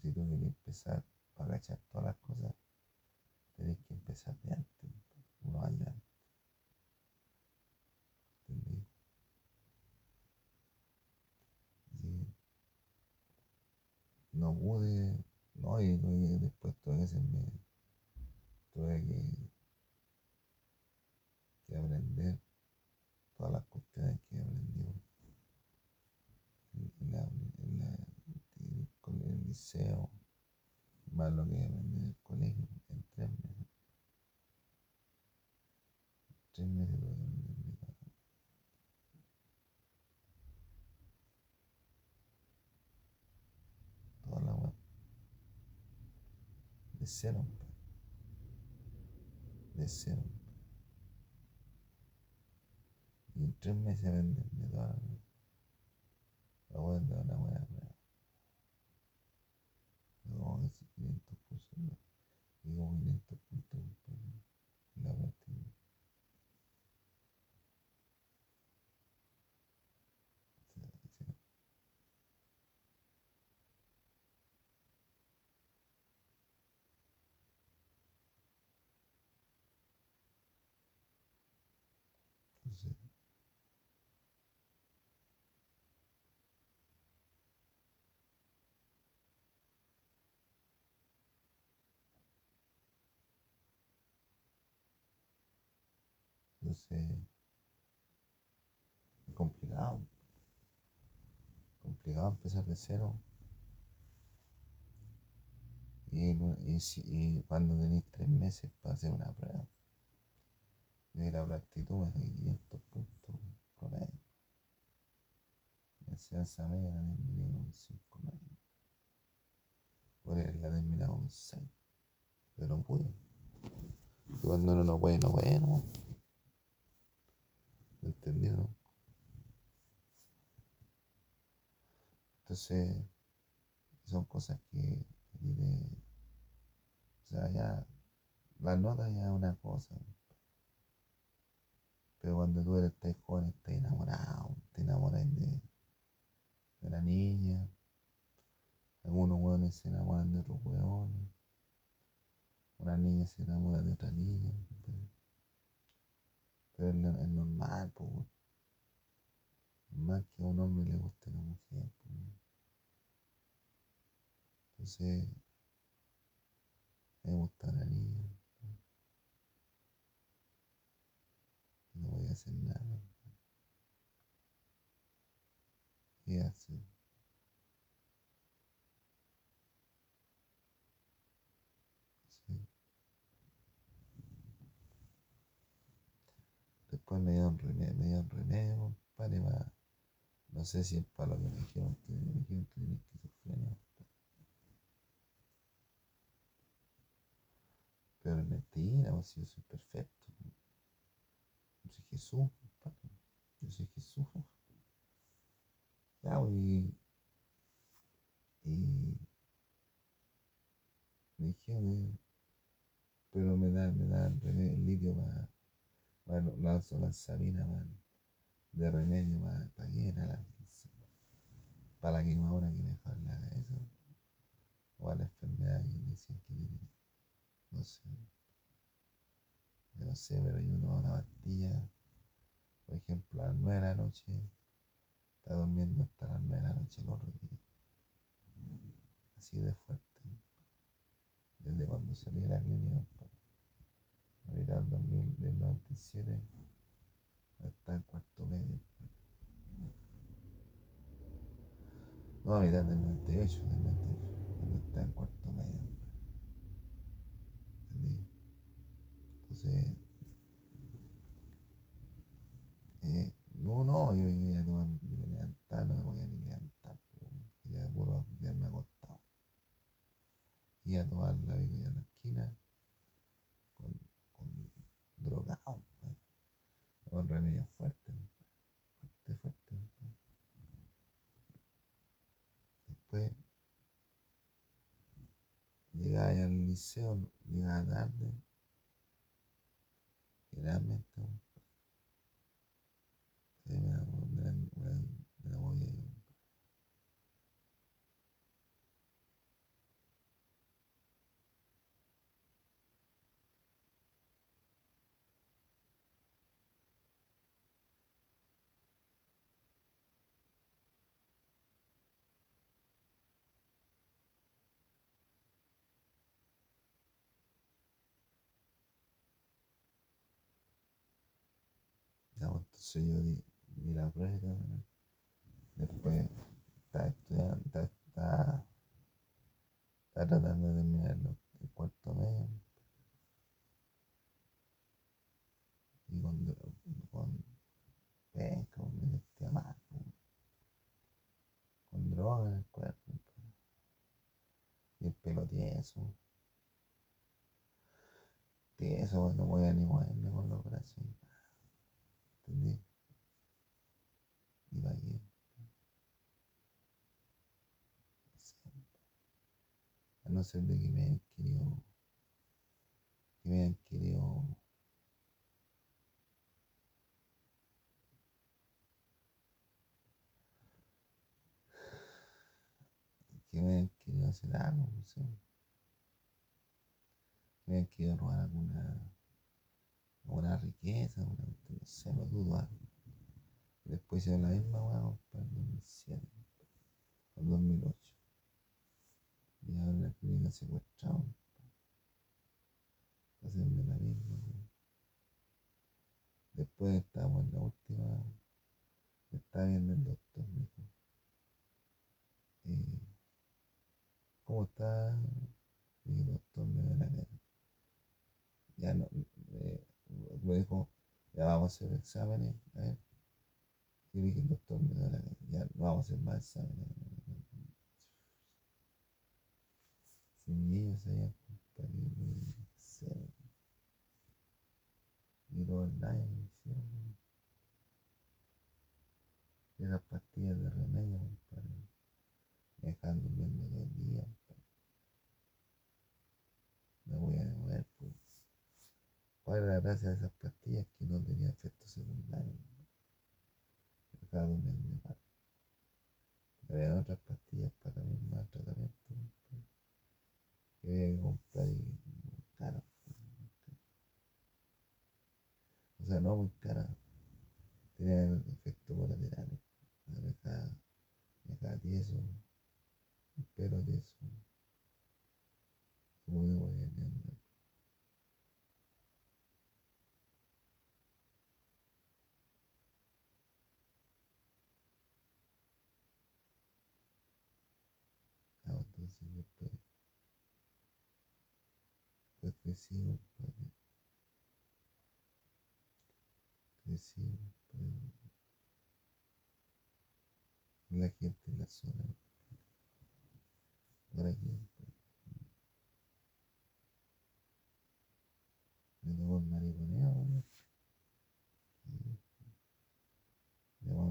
si 0.00 0.12
tú 0.12 0.26
quieres 0.26 0.46
empezar 0.46 1.02
para 1.34 1.50
cachar 1.50 1.78
todas 1.90 2.06
las 2.06 2.16
cosas, 2.16 2.54
tenés 3.56 3.78
que 3.86 3.94
empezar 3.94 4.34
de 4.42 4.54
antes, 4.54 4.90
unos 5.44 5.64
años 5.64 5.94
No 14.32 14.54
pude, 14.54 15.14
no, 15.54 15.80
y 15.80 15.96
después 16.38 16.74
todas 16.82 17.12
me 17.14 17.44
tuve 18.72 19.00
que, 19.02 19.48
que 21.66 21.76
aprender 21.76 22.38
todas 23.36 23.52
las 23.52 23.64
cuestiones 23.66 24.18
que 24.30 24.36
liceo, 29.52 30.10
más 31.12 31.30
lo 31.30 31.44
que 31.46 31.56
aprendí 31.56 31.98
en 31.98 32.04
el 32.06 32.16
colegio, 32.22 32.66
en 32.88 33.04
tres 33.12 33.28
meses. 33.28 33.66
Tres 36.54 36.68
meses 36.68 36.98
tuve 36.98 37.14
que 37.14 37.22
aprenderme 37.22 37.76
todo. 37.76 37.96
Toda. 44.24 44.72
De 46.98 47.06
cero, 47.06 47.44
de. 49.74 49.86
Y 53.34 53.44
en 53.44 53.52
tres 53.60 53.76
meses 53.76 54.06
aprenderme 54.06 54.68
toda 54.68 54.86
la 56.70 56.80
web. 56.80 57.02
De 57.02 57.14
prueba. 57.66 57.94
Como 60.22 60.70
que 60.70 60.86
500 60.94 61.38
cursos, 61.48 61.78
¿no? 61.78 61.96
Y 62.64 62.76
como 62.76 62.98
500 62.98 63.38
puntos 63.48 63.80
en 64.96 65.04
la 65.04 65.12
entonces, 96.72 97.18
es 99.28 99.34
complicado, 99.34 100.00
complicado 101.82 102.28
empezar 102.28 102.64
de 102.64 102.76
cero. 102.76 103.14
Y, 106.10 106.30
y 106.30 106.78
y 107.06 107.42
cuando 107.44 107.74
tenéis 107.74 108.04
tres 108.10 108.28
meses 108.28 108.70
para 108.82 108.94
hacer 108.94 109.10
una 109.10 109.32
prueba, 109.32 109.66
de 111.14 111.30
la 111.30 111.56
aptitud 111.56 112.06
es 112.06 112.14
de 112.14 112.20
500 112.20 112.80
puntos 112.82 113.36
promedio. 113.78 114.20
La 116.06 116.12
enseñanza 116.12 116.66
media 116.68 116.90
la 116.90 117.00
terminé 117.00 117.52
con 117.52 117.72
5 117.72 118.18
medio. 118.22 118.58
Por 120.22 120.38
él 120.38 120.60
la 120.60 120.70
terminé 120.70 121.06
con 121.06 121.28
6. 121.28 121.62
Pero 122.56 122.76
no 122.76 122.82
pude. 122.82 123.14
Y 124.28 124.46
cuando 124.46 124.72
uno 124.72 124.84
no 124.84 124.98
puede, 124.98 125.18
no 125.18 125.32
puede, 125.32 125.60
¿no? 125.60 125.82
¿Me 128.02 128.10
entendió, 128.10 128.52
no? 128.52 128.68
Entonces, 132.42 133.02
son 134.04 134.24
cosas 134.26 134.60
que. 134.70 135.06
O 137.24 137.28
sea, 137.30 137.48
ya, 137.50 137.86
la 138.60 138.76
nota 138.76 139.08
ya 139.08 139.22
es 139.24 139.30
una 139.30 139.54
cosa. 139.56 139.96
Pero 142.20 142.36
cuando 142.36 142.62
tú 142.62 142.76
eres 142.76 142.92
tan 142.98 143.14
joven, 143.22 143.46
estás 143.48 143.74
enamorado, 143.74 144.54
te 144.72 144.82
enamoras 144.82 145.24
de, 145.34 145.60
de 146.80 146.90
la 146.90 147.00
niña. 147.00 147.68
Algunos 149.04 149.38
hueones 149.40 149.76
se 149.76 149.88
enamoran 149.88 150.32
de 150.32 150.40
otros 150.40 150.60
hueones. 150.62 151.28
Una 152.78 152.96
niña 152.96 153.26
se 153.26 153.42
enamora 153.42 153.82
de 153.82 153.92
otra 153.92 154.10
niña. 154.12 154.52
Pero 154.84 154.98
es, 156.88 156.94
es 156.94 157.28
normal, 157.28 157.90
pues. 157.94 158.26
Más 159.92 160.24
que 160.34 160.42
a 160.42 160.46
un 160.46 160.58
hombre 160.58 160.84
le 160.90 160.96
guste 160.98 161.30
la 161.30 161.40
mujer. 161.40 161.88
pues. 162.02 162.42
Entonces, 164.78 165.28
me 167.24 167.32
gusta 167.32 167.72
la 167.72 167.84
niña. 167.84 168.28
No 171.94 172.08
voy 172.10 172.26
a 172.28 172.32
hacer 172.32 172.52
nada. 172.54 173.00
Y 176.26 176.38
así. 176.40 176.82
Sí. 182.46 182.66
Después 187.12 187.26
me 187.26 187.32
dieron 187.34 187.58
remedio, 187.58 187.94
me 187.94 188.04
dieron 188.06 188.30
remedio, 188.30 188.78
compadre, 188.78 189.38
para- 189.42 189.72
no 190.52 190.64
sé 190.64 190.84
si 190.84 190.98
es 190.98 191.06
para 191.16 191.30
lo 191.30 191.36
que 191.38 191.48
me 191.48 191.56
dijeron 191.58 191.96
que 192.06 192.12
me 192.14 192.32
dijeron 192.32 192.66
que 192.66 192.80
tenía 192.80 192.96
esquizofrenia. 192.96 193.78
Pero 198.22 198.40
es 198.40 198.46
mentira, 198.48 199.12
pues 199.12 199.34
yo 199.36 199.44
soy 199.46 199.62
perfecto. 199.64 200.32
Yo 201.84 201.90
soy 201.90 202.04
Jesús, 202.10 202.50
compadre. 202.80 203.10
Yo 203.60 203.70
soy 203.70 203.86
Jesús. 203.94 204.26
Ya, 206.22 206.38
y, 206.48 206.92
y 208.64 209.18
me 211.38 211.48
dijeron, 211.48 211.92
eh, 211.92 212.18
pero 213.32 213.56
me 213.56 213.68
da, 213.70 213.90
me 213.90 214.06
da 214.06 214.26
el 214.44 214.60
el 214.60 214.86
litio 214.86 215.12
para, 215.16 215.48
bueno, 216.24 216.54
lanzo 216.58 216.98
la 216.98 217.12
salina 217.12 217.66
para, 217.66 217.86
de 218.72 218.90
remedio 218.90 219.40
para, 219.42 219.68
para 219.74 219.88
llenar 219.88 220.28
la, 220.28 220.46
para 222.00 222.18
la 222.18 222.24
quemadura 222.24 222.70
que 222.70 222.82
mejor 222.82 223.16
le 223.18 223.32
haga 223.32 223.48
eso. 223.56 223.78
O 224.98 225.10
a 225.10 225.14
la 225.14 225.24
enfermedad 225.24 225.82
que 225.82 225.98
dicen 225.98 226.40
que 226.46 226.54
tiene. 226.54 226.80
No 227.70 227.82
sé. 227.84 228.08
Yo 229.94 230.04
no 230.06 230.14
sé, 230.14 230.40
pero 230.42 230.60
yo 230.60 230.78
tomo 230.78 230.98
una 230.98 231.12
pastilla, 231.12 231.88
por 232.86 232.96
ejemplo, 232.96 233.42
a 233.42 233.46
las 233.48 233.56
9 233.56 233.74
de 233.80 233.86
la 233.86 233.94
noche, 233.94 234.24
está 235.38 235.54
durmiendo 235.54 236.04
hasta 236.04 236.26
las 236.28 236.40
9 236.42 236.62
de 236.62 236.68
la 236.68 236.74
noche 236.74 237.02
el 237.02 237.08
otro. 237.08 237.32
Así 239.36 239.60
de 239.60 239.74
fuerte. 239.74 240.04
Desde 241.58 241.86
cuando 241.86 242.14
salí 242.14 242.40
de 242.40 242.48
la 242.48 242.60
clínica, 242.60 243.04
ahorita 244.48 244.78
el 244.78 244.90
2000, 244.90 245.36
del 245.38 245.58
97, 245.58 246.40
hasta 247.64 247.94
el 247.94 248.04
cuarto 248.04 248.46
medio. 248.46 248.80
No, 252.44 252.54
a 252.54 252.60
mitad 252.60 252.84
del 252.84 253.00
98, 253.00 253.62
del 253.62 253.82
98, 253.84 254.56
cuando 254.58 254.78
está 254.78 255.02
en 255.02 255.12
cuarto 255.12 255.52
medio. 255.52 255.80
¿Entendí? 257.90 258.26
Entonces, 259.42 259.96
eh, 263.02 263.32
no, 263.54 263.84
no, 263.84 264.14
yo 264.14 264.28
iba 264.28 264.60
a 264.60 264.64
tomar, 264.64 264.88
yo 265.02 265.16
me 265.18 265.26
levantaba, 265.28 265.84
no 265.84 265.94
me 265.94 266.02
podía 266.02 266.26
ni 266.26 266.38
levantar, 266.38 266.98
quería 267.62 267.88
puro 267.90 268.26
quedarme 268.40 268.66
acostado. 268.66 269.20
Iba 270.84 271.02
a 271.02 271.08
tomar 271.08 271.36
la 271.44 271.54
bebida 271.54 271.88
en 271.88 271.94
la 271.94 272.00
esquina 272.00 272.56
con, 273.76 273.92
con 274.34 275.21
drogado, 275.32 275.82
pues, 276.00 276.16
con 277.10 277.28
remedio 277.28 277.66
fuerte, 277.76 278.12
fuerte, 279.26 279.50
fuerte. 279.68 279.76
Después 282.86 283.32
llegaba 285.94 286.28
al 286.28 286.66
liceo, 286.66 287.18
llegaba 287.46 287.82
tarde, 287.86 288.34
generalmente, 290.50 291.04
pues, 291.14 291.28
me 293.66 293.74
la, 293.80 293.98
me 294.30 294.42
la, 294.44 294.52
me 294.52 294.84
la, 294.84 294.92
me 295.42 295.50
la 295.50 295.56
voy 295.58 295.80
a 295.82 295.84
ir. 295.84 296.12
Di, 322.94 323.42
di 323.76 323.92
la 323.94 324.08
prueba 324.10 324.48
y. 324.54 324.84
Después 325.76 326.26
estaba 326.84 327.08
estudiando, 327.08 327.62
estaba- 327.64 328.64
estaba 330.14 330.28
tratando 330.28 330.68
de 330.68 330.74
terminar 330.74 331.16
el 331.60 331.70
cuarto 331.74 332.14
medio. 332.14 332.48
Y 336.08 336.20
con, 336.20 336.54
con 337.10 337.44
penca, 338.32 338.82
pues, 338.82 338.92
me 338.94 339.18
sentía 339.18 339.50
mal, 339.50 339.76
pues, 339.88 340.04
con 341.90 342.10
droga 342.10 342.48
en 342.50 342.56
el 342.56 342.66
cuerpo. 342.66 343.00
pues. 343.06 343.22
Y 345.00 345.06
el 345.06 345.14
pelo 345.14 345.46
tieso. 345.46 346.14
Tieso, 348.76 349.22
pues, 349.22 349.36
no 349.36 349.46
podía 349.46 349.72
ni 349.72 349.86
moverme 349.86 350.30
con 350.30 350.48
los 350.50 350.62
brazos. 350.64 351.04
¿Entendí? 352.46 352.80
Y 354.72 354.80
para 354.80 354.96
qué. 354.96 355.12
No 355.12 355.20
sé. 358.38 358.56
A 360.21 360.21
no 360.32 360.42
ser 360.44 360.62
de 360.62 360.78
que 360.78 360.88
me 360.88 361.02
hayan 361.02 361.20
querido, 361.36 361.82
que 363.42 363.48
me 363.48 363.56
hayan 363.56 363.74
querido, 363.88 364.44
que 373.50 373.60
me 373.60 373.68
hayan 373.72 373.88
querido 374.04 374.28
hacer 374.30 374.56
algo, 374.56 374.88
no 374.96 375.04
sé. 375.04 375.20
Que 377.64 377.72
me 377.72 377.76
hayan 377.78 377.86
querido 377.88 378.16
robar 378.16 378.40
alguna, 378.40 379.12
alguna 380.24 380.56
riqueza, 380.58 381.20
alguna, 381.20 381.44
no 381.68 381.78
sé, 381.86 382.12
lo 382.12 382.24
dudo. 382.26 382.56
ah. 382.56 382.68
Después 383.84 384.22
hicieron 384.22 384.42
la 384.42 384.48
misma 384.48 384.82
hueá 384.82 385.16
para 385.30 385.44
el 385.44 385.50
2007, 385.54 386.28
o 387.36 387.40
el 387.40 387.48
2008. 387.48 388.01
Y 389.72 389.78
ahora 389.78 389.92
la 389.92 390.10
clínica 390.10 390.50
secuestrado. 390.50 391.24
Hacerme 393.42 393.84
la 393.84 393.94
misma. 393.94 394.36
Después 396.52 396.96
estábamos 396.96 397.46
en 397.46 397.52
la 397.52 397.60
última, 397.60 398.04
me 399.30 399.38
estaba 399.38 399.64
viendo 399.64 399.94
el 399.94 400.04
doctor, 400.04 400.44
me 400.48 400.60
dijo, 400.60 400.82
eh, 402.64 403.00
¿cómo 404.44 404.64
está? 404.64 405.16
Y 406.04 406.20
el 406.20 406.26
doctor 406.26 406.66
me 406.66 406.82
dio 406.82 406.94
la 406.94 407.08
cara. 407.08 407.26
Ya 408.76 408.94
no, 408.94 409.08
me 410.42 410.54
dijo, 410.56 410.88
ya 411.32 411.46
vamos 411.46 411.72
a 411.72 411.86
hacer 411.86 411.96
exámenes, 411.98 412.54
a 412.74 412.80
ver. 412.80 412.98
Y 414.12 414.32
que 414.34 414.40
el 414.40 414.48
doctor 414.48 414.82
me 414.82 414.94
dio 414.94 415.10
la 415.10 415.18
cara, 415.22 415.36
ya 415.48 415.64
no 415.74 415.84
vamos 415.86 416.10
a 416.10 416.12
hacer 416.12 416.18
más 416.18 416.36
exámenes. 416.36 417.11
Sin 420.44 420.76
ellos 420.76 421.06
allá, 421.06 421.32
compadre, 421.46 421.98
y 421.98 422.54
cero. 422.76 423.28
Y 425.54 425.60
el 425.60 426.00
daño 426.00 426.26
me 426.26 426.44
hicieron. 426.44 427.16
Esas 429.78 430.02
pastillas 430.02 430.58
de 430.60 430.70
remedio, 430.70 431.18
me 432.80 432.88
dejan 432.90 433.22
durmiendo 433.22 433.66
todo 433.66 433.82
el 433.82 433.94
día, 433.96 434.22
compadre. 434.22 434.62
Me 437.04 437.16
voy 437.16 437.38
a 437.38 437.44
demorar, 437.44 437.86
pues. 437.98 438.12
¿Cuál 439.44 439.62
era 439.62 439.74
la 439.74 439.80
gracia 439.80 440.10
de 440.10 440.14
esas 440.16 440.32
pastillas? 440.32 440.86
Que 440.98 441.04
no 441.04 441.20
tenía 441.20 441.50
efectos 441.50 441.90
secundarios. 441.90 442.56
Dejaba 444.20 444.44
durmiendo 444.46 445.00
mal. 445.04 445.16
Había 446.68 447.00
otras 447.00 447.18
pastillas 447.20 447.72
para 447.82 448.00
el 448.00 448.08
mismo 448.08 448.46
tratamiento, 448.52 448.96
compadre, 449.08 449.41
que 450.82 450.88
había 450.88 451.06
que 451.16 451.20
comprar 451.22 451.68
y 451.68 451.76
muy 451.76 452.42
caras. 452.58 452.82
O 456.00 456.06
sea, 456.06 456.20
no 456.20 456.36
muy 456.36 456.50
caras. 456.60 456.88
Tenían 457.96 458.42
efectos 458.48 458.96
colaterales. 458.96 459.60
Me 460.06 460.20
dejaba, 460.20 460.68
tieso, 461.80 462.14
el 463.38 463.44
pelo 463.56 463.80
tieso. 463.82 464.16
Como 466.26 466.42
no 466.42 466.58
podía 466.58 466.86
ni 466.96 467.04
andar. 467.04 467.36
Ah, 478.66 478.78
entonces 478.78 479.34
después, 479.34 479.70
después 482.98 483.22
crecí, 483.22 483.22
compadre. 483.32 483.72
Crecí, 486.84 487.22
compadre. 487.70 488.12
La 490.90 491.08
gente 491.08 491.50
en 491.50 491.58
la 491.58 491.66
zona. 491.66 492.04
Aquí, 494.28 494.58
compadre. 494.76 494.92
Me 499.02 499.14
tocó 499.14 499.38
el 499.38 499.44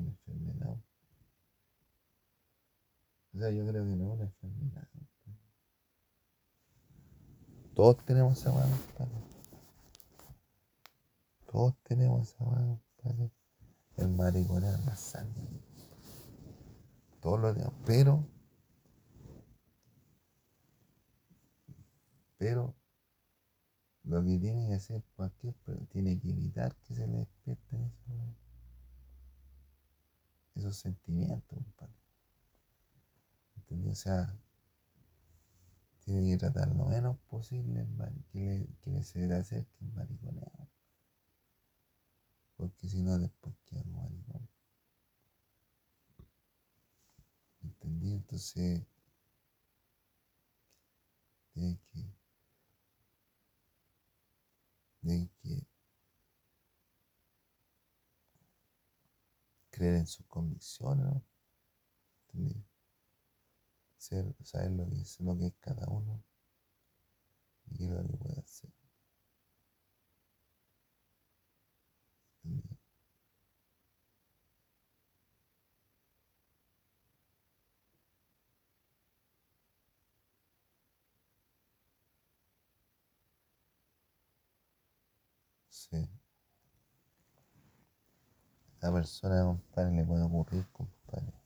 enfermedad. 0.08 0.78
O 3.34 3.50
yo 3.50 3.68
creo 3.68 3.86
que 3.86 3.96
no. 3.96 4.18
compadre. 4.42 5.12
Todos 7.82 7.98
tenemos 8.06 8.38
esa 8.38 8.52
weá, 8.52 8.64
compadre. 8.64 9.24
Todos 11.52 11.76
tenemos 11.82 12.30
esa 12.30 12.44
weá, 12.44 12.80
compadre. 13.02 13.32
El 13.98 14.10
mariconeo 14.10 14.76
en 14.76 14.86
la 14.86 14.96
sangre. 14.96 15.50
Todos 17.22 17.40
lo 17.40 17.52
tenemos. 17.52 17.74
Pero, 17.84 18.24
pero, 22.38 22.76
lo 24.04 24.24
que 24.26 24.38
tiene 24.38 24.68
que 24.68 24.76
hacer 24.76 25.04
cualquier 25.16 25.56
tiene 25.90 26.20
que 26.20 26.30
evitar 26.30 26.76
que 26.84 26.94
se 26.94 27.08
le 27.08 27.18
despierten 27.18 27.82
esos, 27.82 28.36
esos 30.54 30.78
sentimientos, 30.78 31.58
compadre. 31.58 31.96
¿Entendí? 33.56 33.90
O 33.90 33.96
sea, 33.96 34.38
tiene 36.04 36.32
que 36.32 36.38
tratar 36.38 36.68
lo 36.76 36.86
menos 36.86 37.18
posible 37.30 37.86
que, 38.32 38.40
le, 38.40 38.68
que 38.82 38.92
le 38.92 39.04
se 39.04 39.28
le 39.28 39.36
acerque 39.36 39.74
el 39.82 39.94
mariconeo. 39.94 40.70
Porque 42.56 42.88
si 42.88 43.02
no, 43.02 43.20
después 43.20 43.54
queda 43.66 43.84
como 43.84 44.04
maricón. 44.04 44.48
¿Entendí? 47.64 48.14
Entonces, 48.14 48.82
tiene 51.54 51.78
que, 51.92 52.06
tiene 55.02 55.30
que 55.42 55.66
creer 59.72 59.96
en 59.96 60.08
sus 60.08 60.26
convicciones, 60.28 61.06
¿no? 61.06 61.24
¿Entendí? 62.28 62.64
Ser, 64.06 64.26
saber 64.44 64.72
lo 64.72 64.90
que 64.90 65.00
es, 65.02 65.20
lo 65.22 65.38
que 65.38 65.46
es 65.48 65.54
cada 65.62 65.88
uno 65.88 66.22
y 67.72 67.88
lo 67.88 68.06
que 68.06 68.18
puede 68.18 68.40
hacer. 68.40 68.70
Sí. 85.70 86.08
A 88.82 88.92
persona, 88.92 89.44
compadre, 89.46 89.92
le 89.96 90.04
puede 90.04 90.24
ocurrir, 90.24 90.68
compadre. 90.74 91.41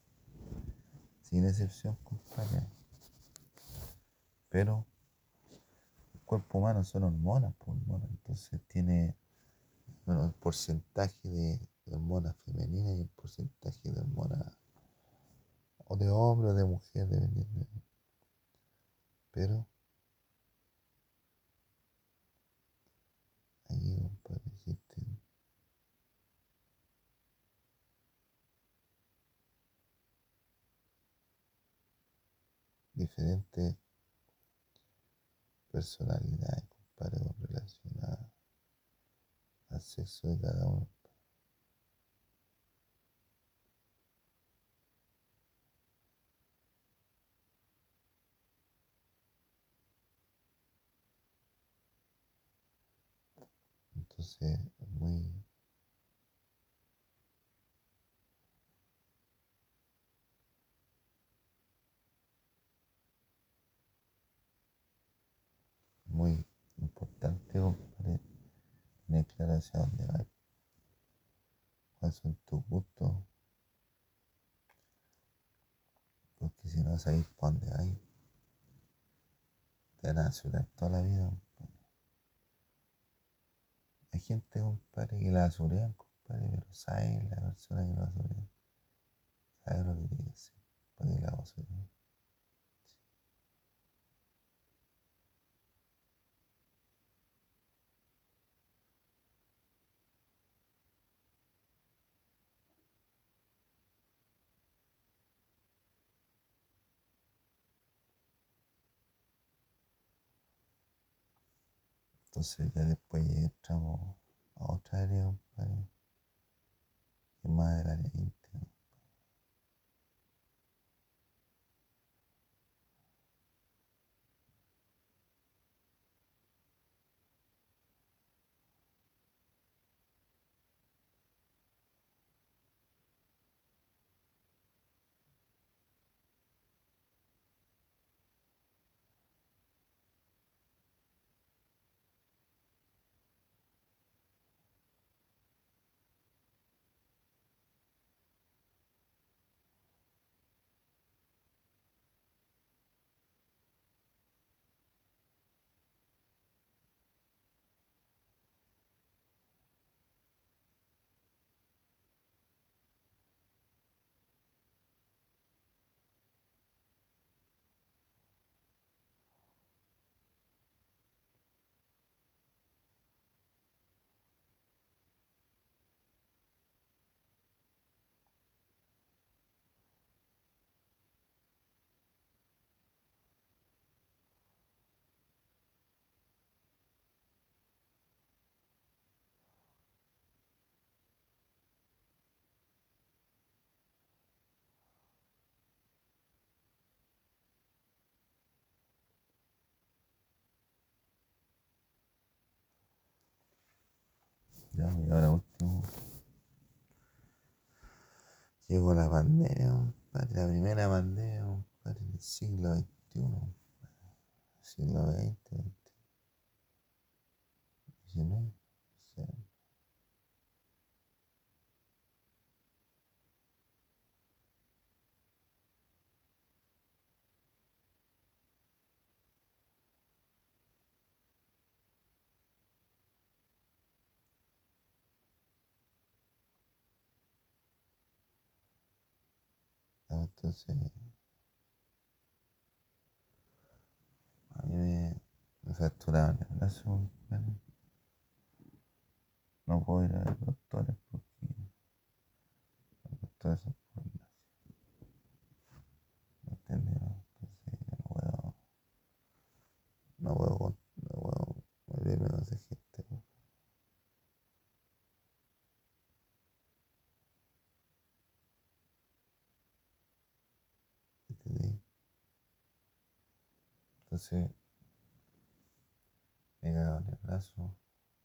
Sin 1.36 1.44
excepción, 1.44 1.98
compadre. 2.02 2.62
Pero 4.48 4.86
el 6.14 6.20
cuerpo 6.22 6.56
humano 6.56 6.82
son 6.82 7.04
hormonas, 7.04 7.52
pues. 7.58 7.76
Entonces 8.08 8.58
tiene 8.68 9.14
bueno, 10.06 10.24
el 10.24 10.32
porcentaje 10.32 11.28
de 11.28 11.94
hormonas 11.94 12.34
femeninas 12.46 12.96
y 12.96 13.02
el 13.02 13.08
porcentaje 13.08 13.92
de 13.92 14.00
hormonas 14.00 14.56
o 15.84 15.94
de 15.98 16.08
hombre 16.08 16.48
o 16.48 16.54
de 16.54 16.64
mujer, 16.64 17.06
dependiendo. 17.06 17.66
Pero 19.30 19.66
aquí, 23.68 23.94
compadre, 24.00 24.40
existen 24.56 25.18
diferentes 33.06 33.76
personalidades, 35.70 36.64
compadre, 36.68 37.34
relacionadas 37.38 38.26
al 39.70 39.80
sexo 39.80 40.28
de 40.28 40.40
cada 40.40 40.66
uno. 40.66 40.88
Entonces, 53.94 54.58
muy 54.78 55.45
muy 66.16 66.46
importante, 66.78 67.60
compadre, 67.60 68.20
tener 69.06 69.26
claro 69.26 69.54
hacia 69.54 69.80
dónde 69.80 70.06
va. 70.06 70.26
¿Cuáles 72.00 72.16
son 72.16 72.34
tus 72.46 72.66
gustos? 72.66 73.12
Porque 76.38 76.68
si 76.68 76.82
no 76.82 76.98
sabéis 76.98 77.26
para 77.36 77.52
dónde 77.52 77.70
vais, 77.70 77.98
te 80.00 80.12
van 80.12 80.18
a 80.18 80.64
toda 80.76 80.90
la 80.90 81.02
vida. 81.02 81.30
Hay 84.12 84.20
gente, 84.20 84.60
compadre, 84.60 85.18
que 85.18 85.30
la 85.30 85.44
asurean, 85.44 85.92
compadre, 85.92 86.48
pero 86.48 86.72
sabe 86.72 87.28
la 87.30 87.42
persona 87.42 87.86
que 87.86 87.94
lo 87.94 88.04
asurea. 88.04 88.48
Sabe 89.64 89.84
lo 89.84 89.96
que 89.96 90.08
tiene 90.08 90.24
que 90.24 90.30
hacer 90.30 90.54
para 90.96 91.10
que 91.10 91.20
la 91.20 91.28
asuren. 91.28 91.95
Entonces 112.46 112.72
ya 112.74 112.84
después 112.84 113.28
entramos 113.28 114.00
a 114.54 114.72
otra 114.72 115.00
área, 115.00 115.24
compadre, 115.24 115.88
que 117.42 117.48
es 117.48 117.50
más 117.50 117.84
del. 117.84 118.32
Llegó 208.68 208.92
la 208.92 209.08
pandemia, 209.08 209.68
compadre, 209.70 210.34
la 210.34 210.48
primera 210.48 210.88
pandemia, 210.88 211.44
compadre, 211.44 212.04
del 212.04 212.20
siglo 212.20 212.74
XXI, 212.74 213.20
compadre. 213.20 213.56
Siglo 214.60 215.12
XX, 215.12 215.32
XIX, 218.12 218.52
Entonces, 240.46 240.92
a 244.56 244.66
mí 244.66 244.76
me, 244.76 245.14
me 245.62 245.74
fracturaron 245.74 246.38
el 246.50 246.56
brazo. 246.58 247.08
No 249.66 249.80
puedo 249.84 250.04
ir 250.06 250.12
a 250.16 250.24
los 250.24 250.40
doctores 250.40 250.96
porque 251.08 251.26
por 253.02 253.28
ignacia. 253.30 253.74
¿Me 256.44 256.52
entiendes? 256.54 256.94
no? 257.00 257.22
Entonces, 257.40 257.60
yo 257.78 257.86
no 257.90 257.96
puedo, 258.08 258.54
no 260.18 260.34
puedo, 260.36 260.58
con- 260.58 260.78
no 260.96 261.20
puedo 261.20 261.64
meterme 262.04 262.28
con 262.28 262.40
esa 262.42 262.56
gente, 262.58 263.02
po. 263.08 263.22
¿entendí? 271.30 271.78
Entonces, 274.16 274.50
me 276.62 276.72
cagaron 276.72 277.06
el 277.06 277.18
brazo, 277.22 277.76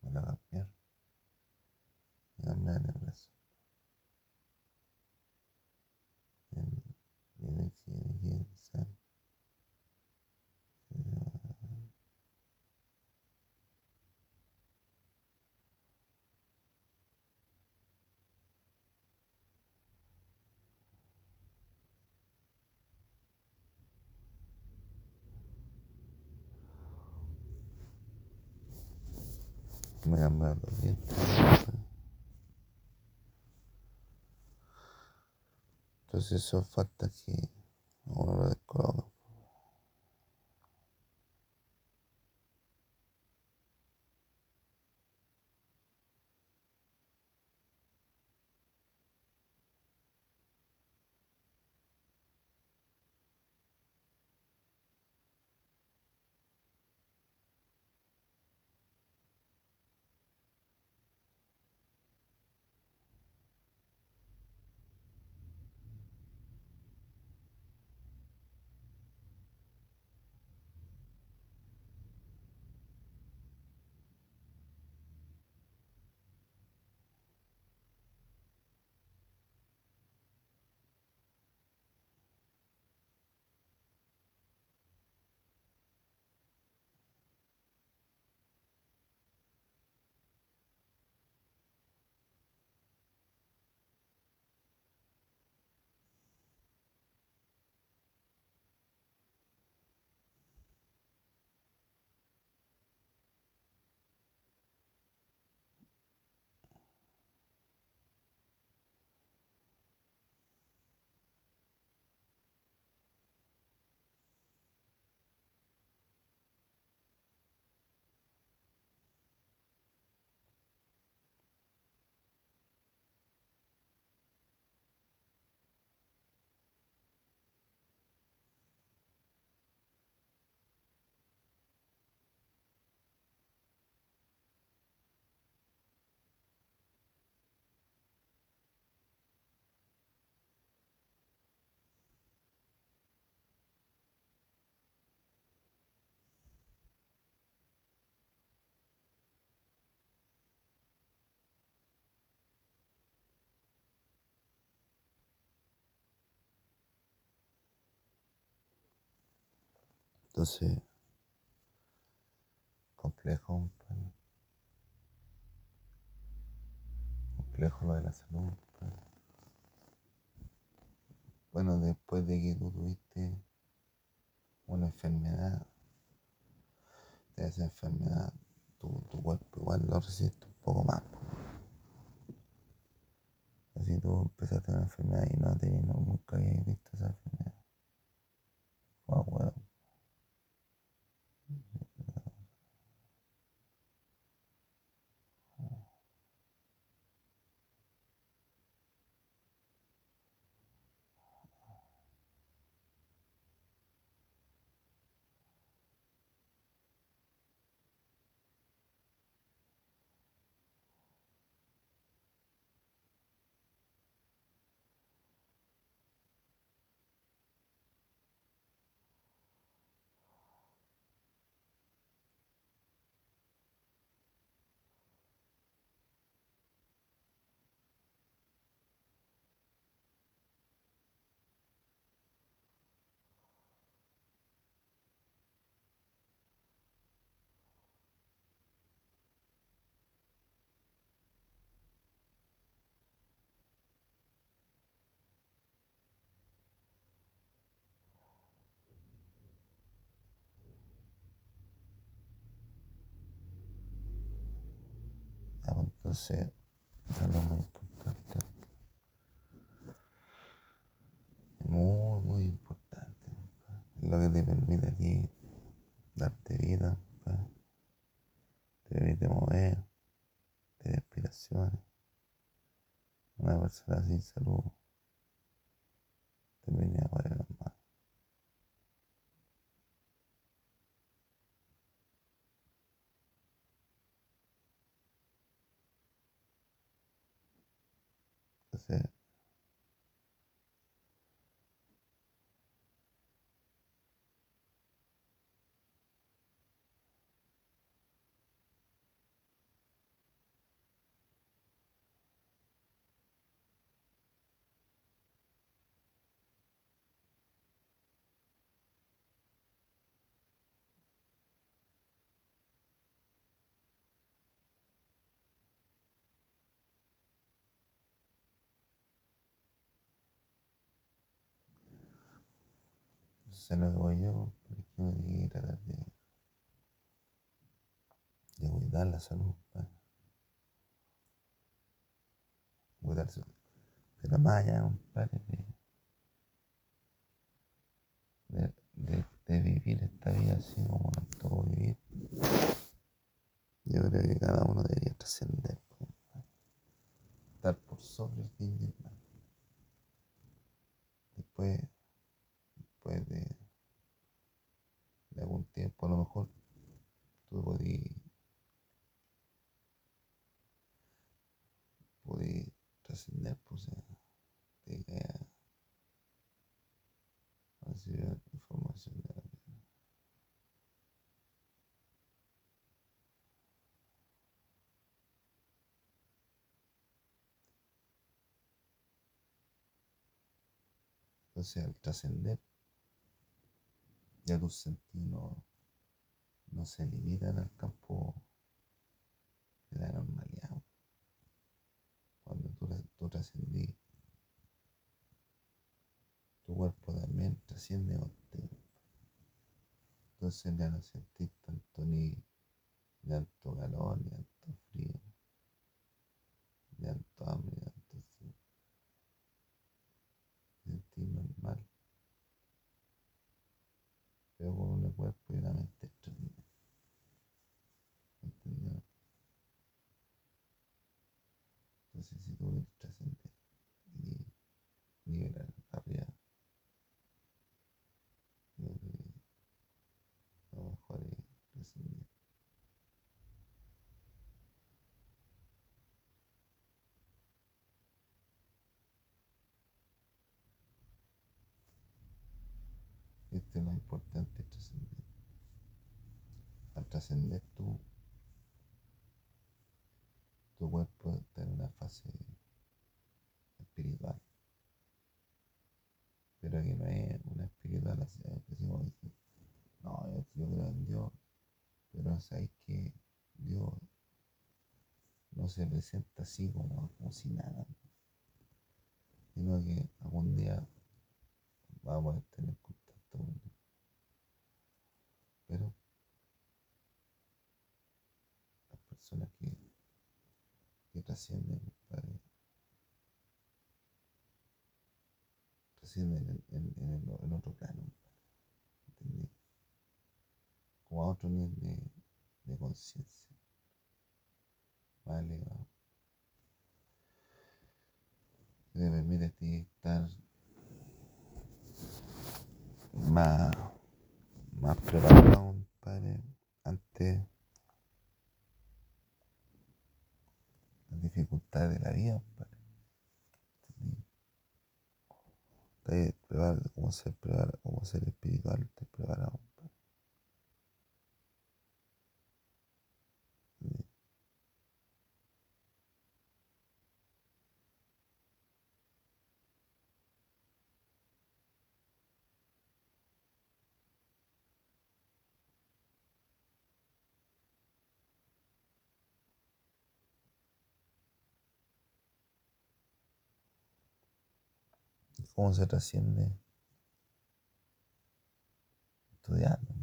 me 0.02 0.12
lo 0.12 0.22
cambiaron, 0.24 0.72
me 2.38 2.46
cambiaron 2.46 2.86
el 2.86 3.02
brazo. 3.02 3.30
En, 6.52 6.82
en, 7.42 7.74
en, 7.88 8.20
en, 8.24 8.48
en, 8.72 9.02
me 30.10 30.18
cambiaron 30.18 30.62
los 30.66 30.82
dientes. 30.82 31.18
Entonces 36.06 36.32
eso 36.44 36.64
falta 36.64 37.10
que 37.10 37.50
uno 38.06 38.34
lo 38.34 38.50
descoloca. 38.50 39.01
Entonces, 160.32 160.82
complejo, 162.96 163.70
complejo 167.36 167.86
lo 167.86 167.94
de 167.96 168.02
la 168.02 168.14
salud. 168.14 168.54
Bueno, 171.52 171.78
después 171.80 172.26
de 172.26 172.42
que 172.42 172.56
tú 172.56 172.72
tuviste 172.72 173.38
una 174.68 174.86
enfermedad, 174.86 175.68
de 177.36 177.48
esa 177.48 177.66
enfermedad, 177.66 178.34
tu, 178.80 178.88
tu 179.12 179.22
cuerpo 179.22 179.60
igual 179.60 179.86
lo 179.86 180.00
resiste 180.00 180.48
un 180.48 180.54
poco 180.64 180.86
más. 180.86 181.04
Así 183.76 184.00
tú 184.00 184.22
empezaste 184.22 184.72
una 184.72 184.84
enfermedad 184.84 185.28
y 185.30 185.38
no 185.38 185.58
tenías, 185.58 185.84
nunca 185.84 186.38
visto 186.38 186.90
esa 186.94 187.08
enfermedad. 187.08 187.54
Wow. 189.08 189.54
Entonces, 256.12 256.52
es 257.08 257.22
muy 257.30 257.56
importante. 257.56 258.40
Muy, 261.60 262.22
muy 262.22 262.44
importante. 262.44 263.32
Lo 264.02 264.20
que 264.20 264.28
te 264.28 264.44
permite 264.44 264.88
a 264.90 264.92
ti 264.92 265.30
darte 266.14 266.58
vida, 266.58 266.98
te 268.84 268.90
permite 268.90 269.30
mover, 269.30 269.78
te 270.80 270.92
respiraciones. 270.92 271.80
Una 273.38 273.58
persona 273.62 274.04
sin 274.04 274.22
salud 274.22 274.66
te 276.60 276.72
viene 276.74 277.00
a 277.06 277.08
poner 277.08 277.38
las 277.38 277.50
manos. 277.52 277.82
Entonces, 288.74 289.12
se 323.62 323.76
lo 323.78 323.92
digo 323.92 324.12
yo, 324.14 324.52
porque 324.68 324.84
uno 324.98 325.24
tiene 325.24 325.44
que 325.44 325.50
tratar 325.50 325.80
de, 325.80 326.06
de 328.58 328.70
cuidar 328.70 329.08
la 329.08 329.20
salud. 329.20 329.54
Cuidarse. 333.02 333.42
Pero 334.22 334.38
más 334.38 334.64
allá, 334.64 334.82
compadre, 334.82 335.40
de, 335.48 335.66
de, 338.50 338.74
de, 338.94 339.26
de 339.48 339.60
vivir 339.62 340.04
esta 340.04 340.32
vida 340.32 340.54
así 340.54 340.76
como 340.76 341.10
nos 341.16 341.30
tocó 341.40 341.64
vivir. 341.64 341.98
Yo 343.86 344.02
creo 344.10 344.22
que 344.22 344.40
cada 344.40 344.64
uno 344.66 344.84
debería 344.84 345.14
trascender, 345.16 345.82
estar 347.56 347.76
por 347.78 348.00
sobre 348.00 348.50
el 348.60 348.94
mal. 349.04 349.14
Después, 351.36 351.80
después 353.02 353.28
de, 353.30 353.58
algún 355.42 355.66
tiempo, 355.66 356.06
a 356.06 356.10
lo 356.10 356.18
mejor 356.18 356.48
tú 357.50 357.64
podías, 357.64 358.16
podías 362.24 362.72
trascender, 363.02 363.58
pues, 363.64 363.88
o 363.88 364.04
te 364.86 365.04
información 368.54 369.16
de 369.22 369.34
la 369.34 369.42
vida. 369.42 369.52
Entonces, 381.48 381.84
al 381.84 381.96
trascender, 381.96 382.60
ya 384.52 384.60
tus 384.60 384.76
sentidos 384.76 385.56
no, 386.72 386.86
se 386.86 387.06
limitan 387.06 387.58
al 387.58 387.72
campo 387.78 388.36
de 389.90 390.00
la 390.00 390.12
normalidad. 390.12 390.82
Cuando 392.44 392.70
tú, 392.72 392.88
tú 393.18 393.30
tu 396.66 396.76
cuerpo 396.76 397.14
también 397.14 397.56
trasciende 397.66 398.18
contigo. 398.18 398.70
Entonces 400.34 400.76
ya 400.78 400.90
no 400.90 401.02
sentís 401.02 401.52
tanto 401.66 402.06
ni 402.06 402.36
tanto 403.28 403.76
calor, 403.76 404.18
ni 404.18 404.30
tanto 404.30 404.74
frío, 404.92 405.22
ni 406.98 407.06
tanto 407.06 407.46
hambre, 407.46 407.76
ni 407.76 407.82
tanto 407.82 408.28
sed. 408.40 408.52
Sentís 410.84 411.28
normal. 411.30 411.80
Pero 414.62 414.76
con 414.76 415.58
una 415.58 415.74
mente 415.74 416.06
extraordinaria. 416.06 416.64
¿Entendido? 418.44 419.02
Entonces 422.14 422.42
si 422.44 422.54
tú 422.54 422.70
quieres 422.70 422.88
trascender 423.00 423.38
y 424.14 424.46
liberar 425.26 425.66
arriba, 425.94 426.28
yo 428.78 428.86
creo 428.86 429.00
que 430.70 430.76
lo 430.76 430.84
mejor 430.92 431.22
es 431.40 431.56
trascender. 431.72 432.32
Es 443.74 443.84
lo 443.84 443.92
importante, 443.92 444.64
trascender. 444.64 445.24
Al 446.96 447.06
trascender 447.06 447.62
tú, 447.74 447.98
tu 450.78 450.92
cuerpo 450.92 451.38
está 451.38 451.64
en 451.64 451.72
una 451.72 451.88
fase 451.92 452.30
espiritual. 453.80 454.42
Pero 456.60 456.84
que 456.84 456.96
no 456.96 457.08
es 457.08 457.40
una 457.46 457.66
espiritual 457.66 458.22
así, 458.22 458.42
como 458.78 459.00
decir, 459.00 459.32
No, 460.04 460.28
yo, 460.28 460.46
yo 460.56 460.70
creo 460.70 460.90
en 460.90 461.06
Dios, 461.06 461.32
pero 462.12 462.40
sabéis 462.42 462.72
que 462.86 463.14
Dios 463.56 463.94
no 465.52 465.70
se 465.70 465.86
presenta 465.88 466.44
así 466.44 466.70
como, 466.72 467.10
como 467.18 467.32
si 467.32 467.50
nada, 467.50 467.86
sino 469.54 469.80
que 469.80 470.10
algún 470.20 470.56
día 470.56 470.86
vamos 472.04 472.38
a 472.38 472.56
tener 472.56 472.76
Pero 475.68 475.94
las 478.92 479.00
personas 479.10 479.50
que, 479.60 479.68
que 481.14 481.22
trascienden, 481.22 481.80
compadre, 481.80 482.40
trascienden 486.00 486.50
en, 486.70 486.78
en, 486.78 486.94
en, 486.98 487.10
el- 487.30 487.46
en 487.46 487.54
otro 487.54 487.72
plano, 487.74 488.04
¿entendí? 489.08 489.50
Como 491.08 491.22
a 491.22 491.28
otro 491.30 491.48
nivel 491.48 491.76
de, 491.76 491.96
de 492.64 492.76
conciencia, 492.80 493.46
más 495.26 495.40
elevado. 495.44 495.88
que 498.94 499.00
te 499.00 499.46
a 499.46 499.50
ti 499.50 499.76
estar 499.96 500.30
más, 503.30 503.72
más 504.80 504.98
preparado, 504.98 505.74
compadre, 505.74 506.42
ante 506.84 507.48
las 511.10 511.22
dificultades 511.22 512.00
de 512.00 512.06
la 512.06 512.12
vida, 512.12 512.42
compadre. 512.42 512.78
Estás 516.04 516.34
preparado 516.48 516.82
como 516.96 517.12
ser, 517.12 517.34
como 517.84 518.04
ser 518.06 518.24
espiritual, 518.28 518.82
estás 518.82 519.08
preparado, 519.10 519.52
compadre. 519.52 519.72
¿entendí? 523.82 524.06
¿Y 545.31 545.31
¿Cómo 545.56 545.74
se 545.74 545.86
trasciende? 545.88 546.58
Estudiando, 549.32 549.94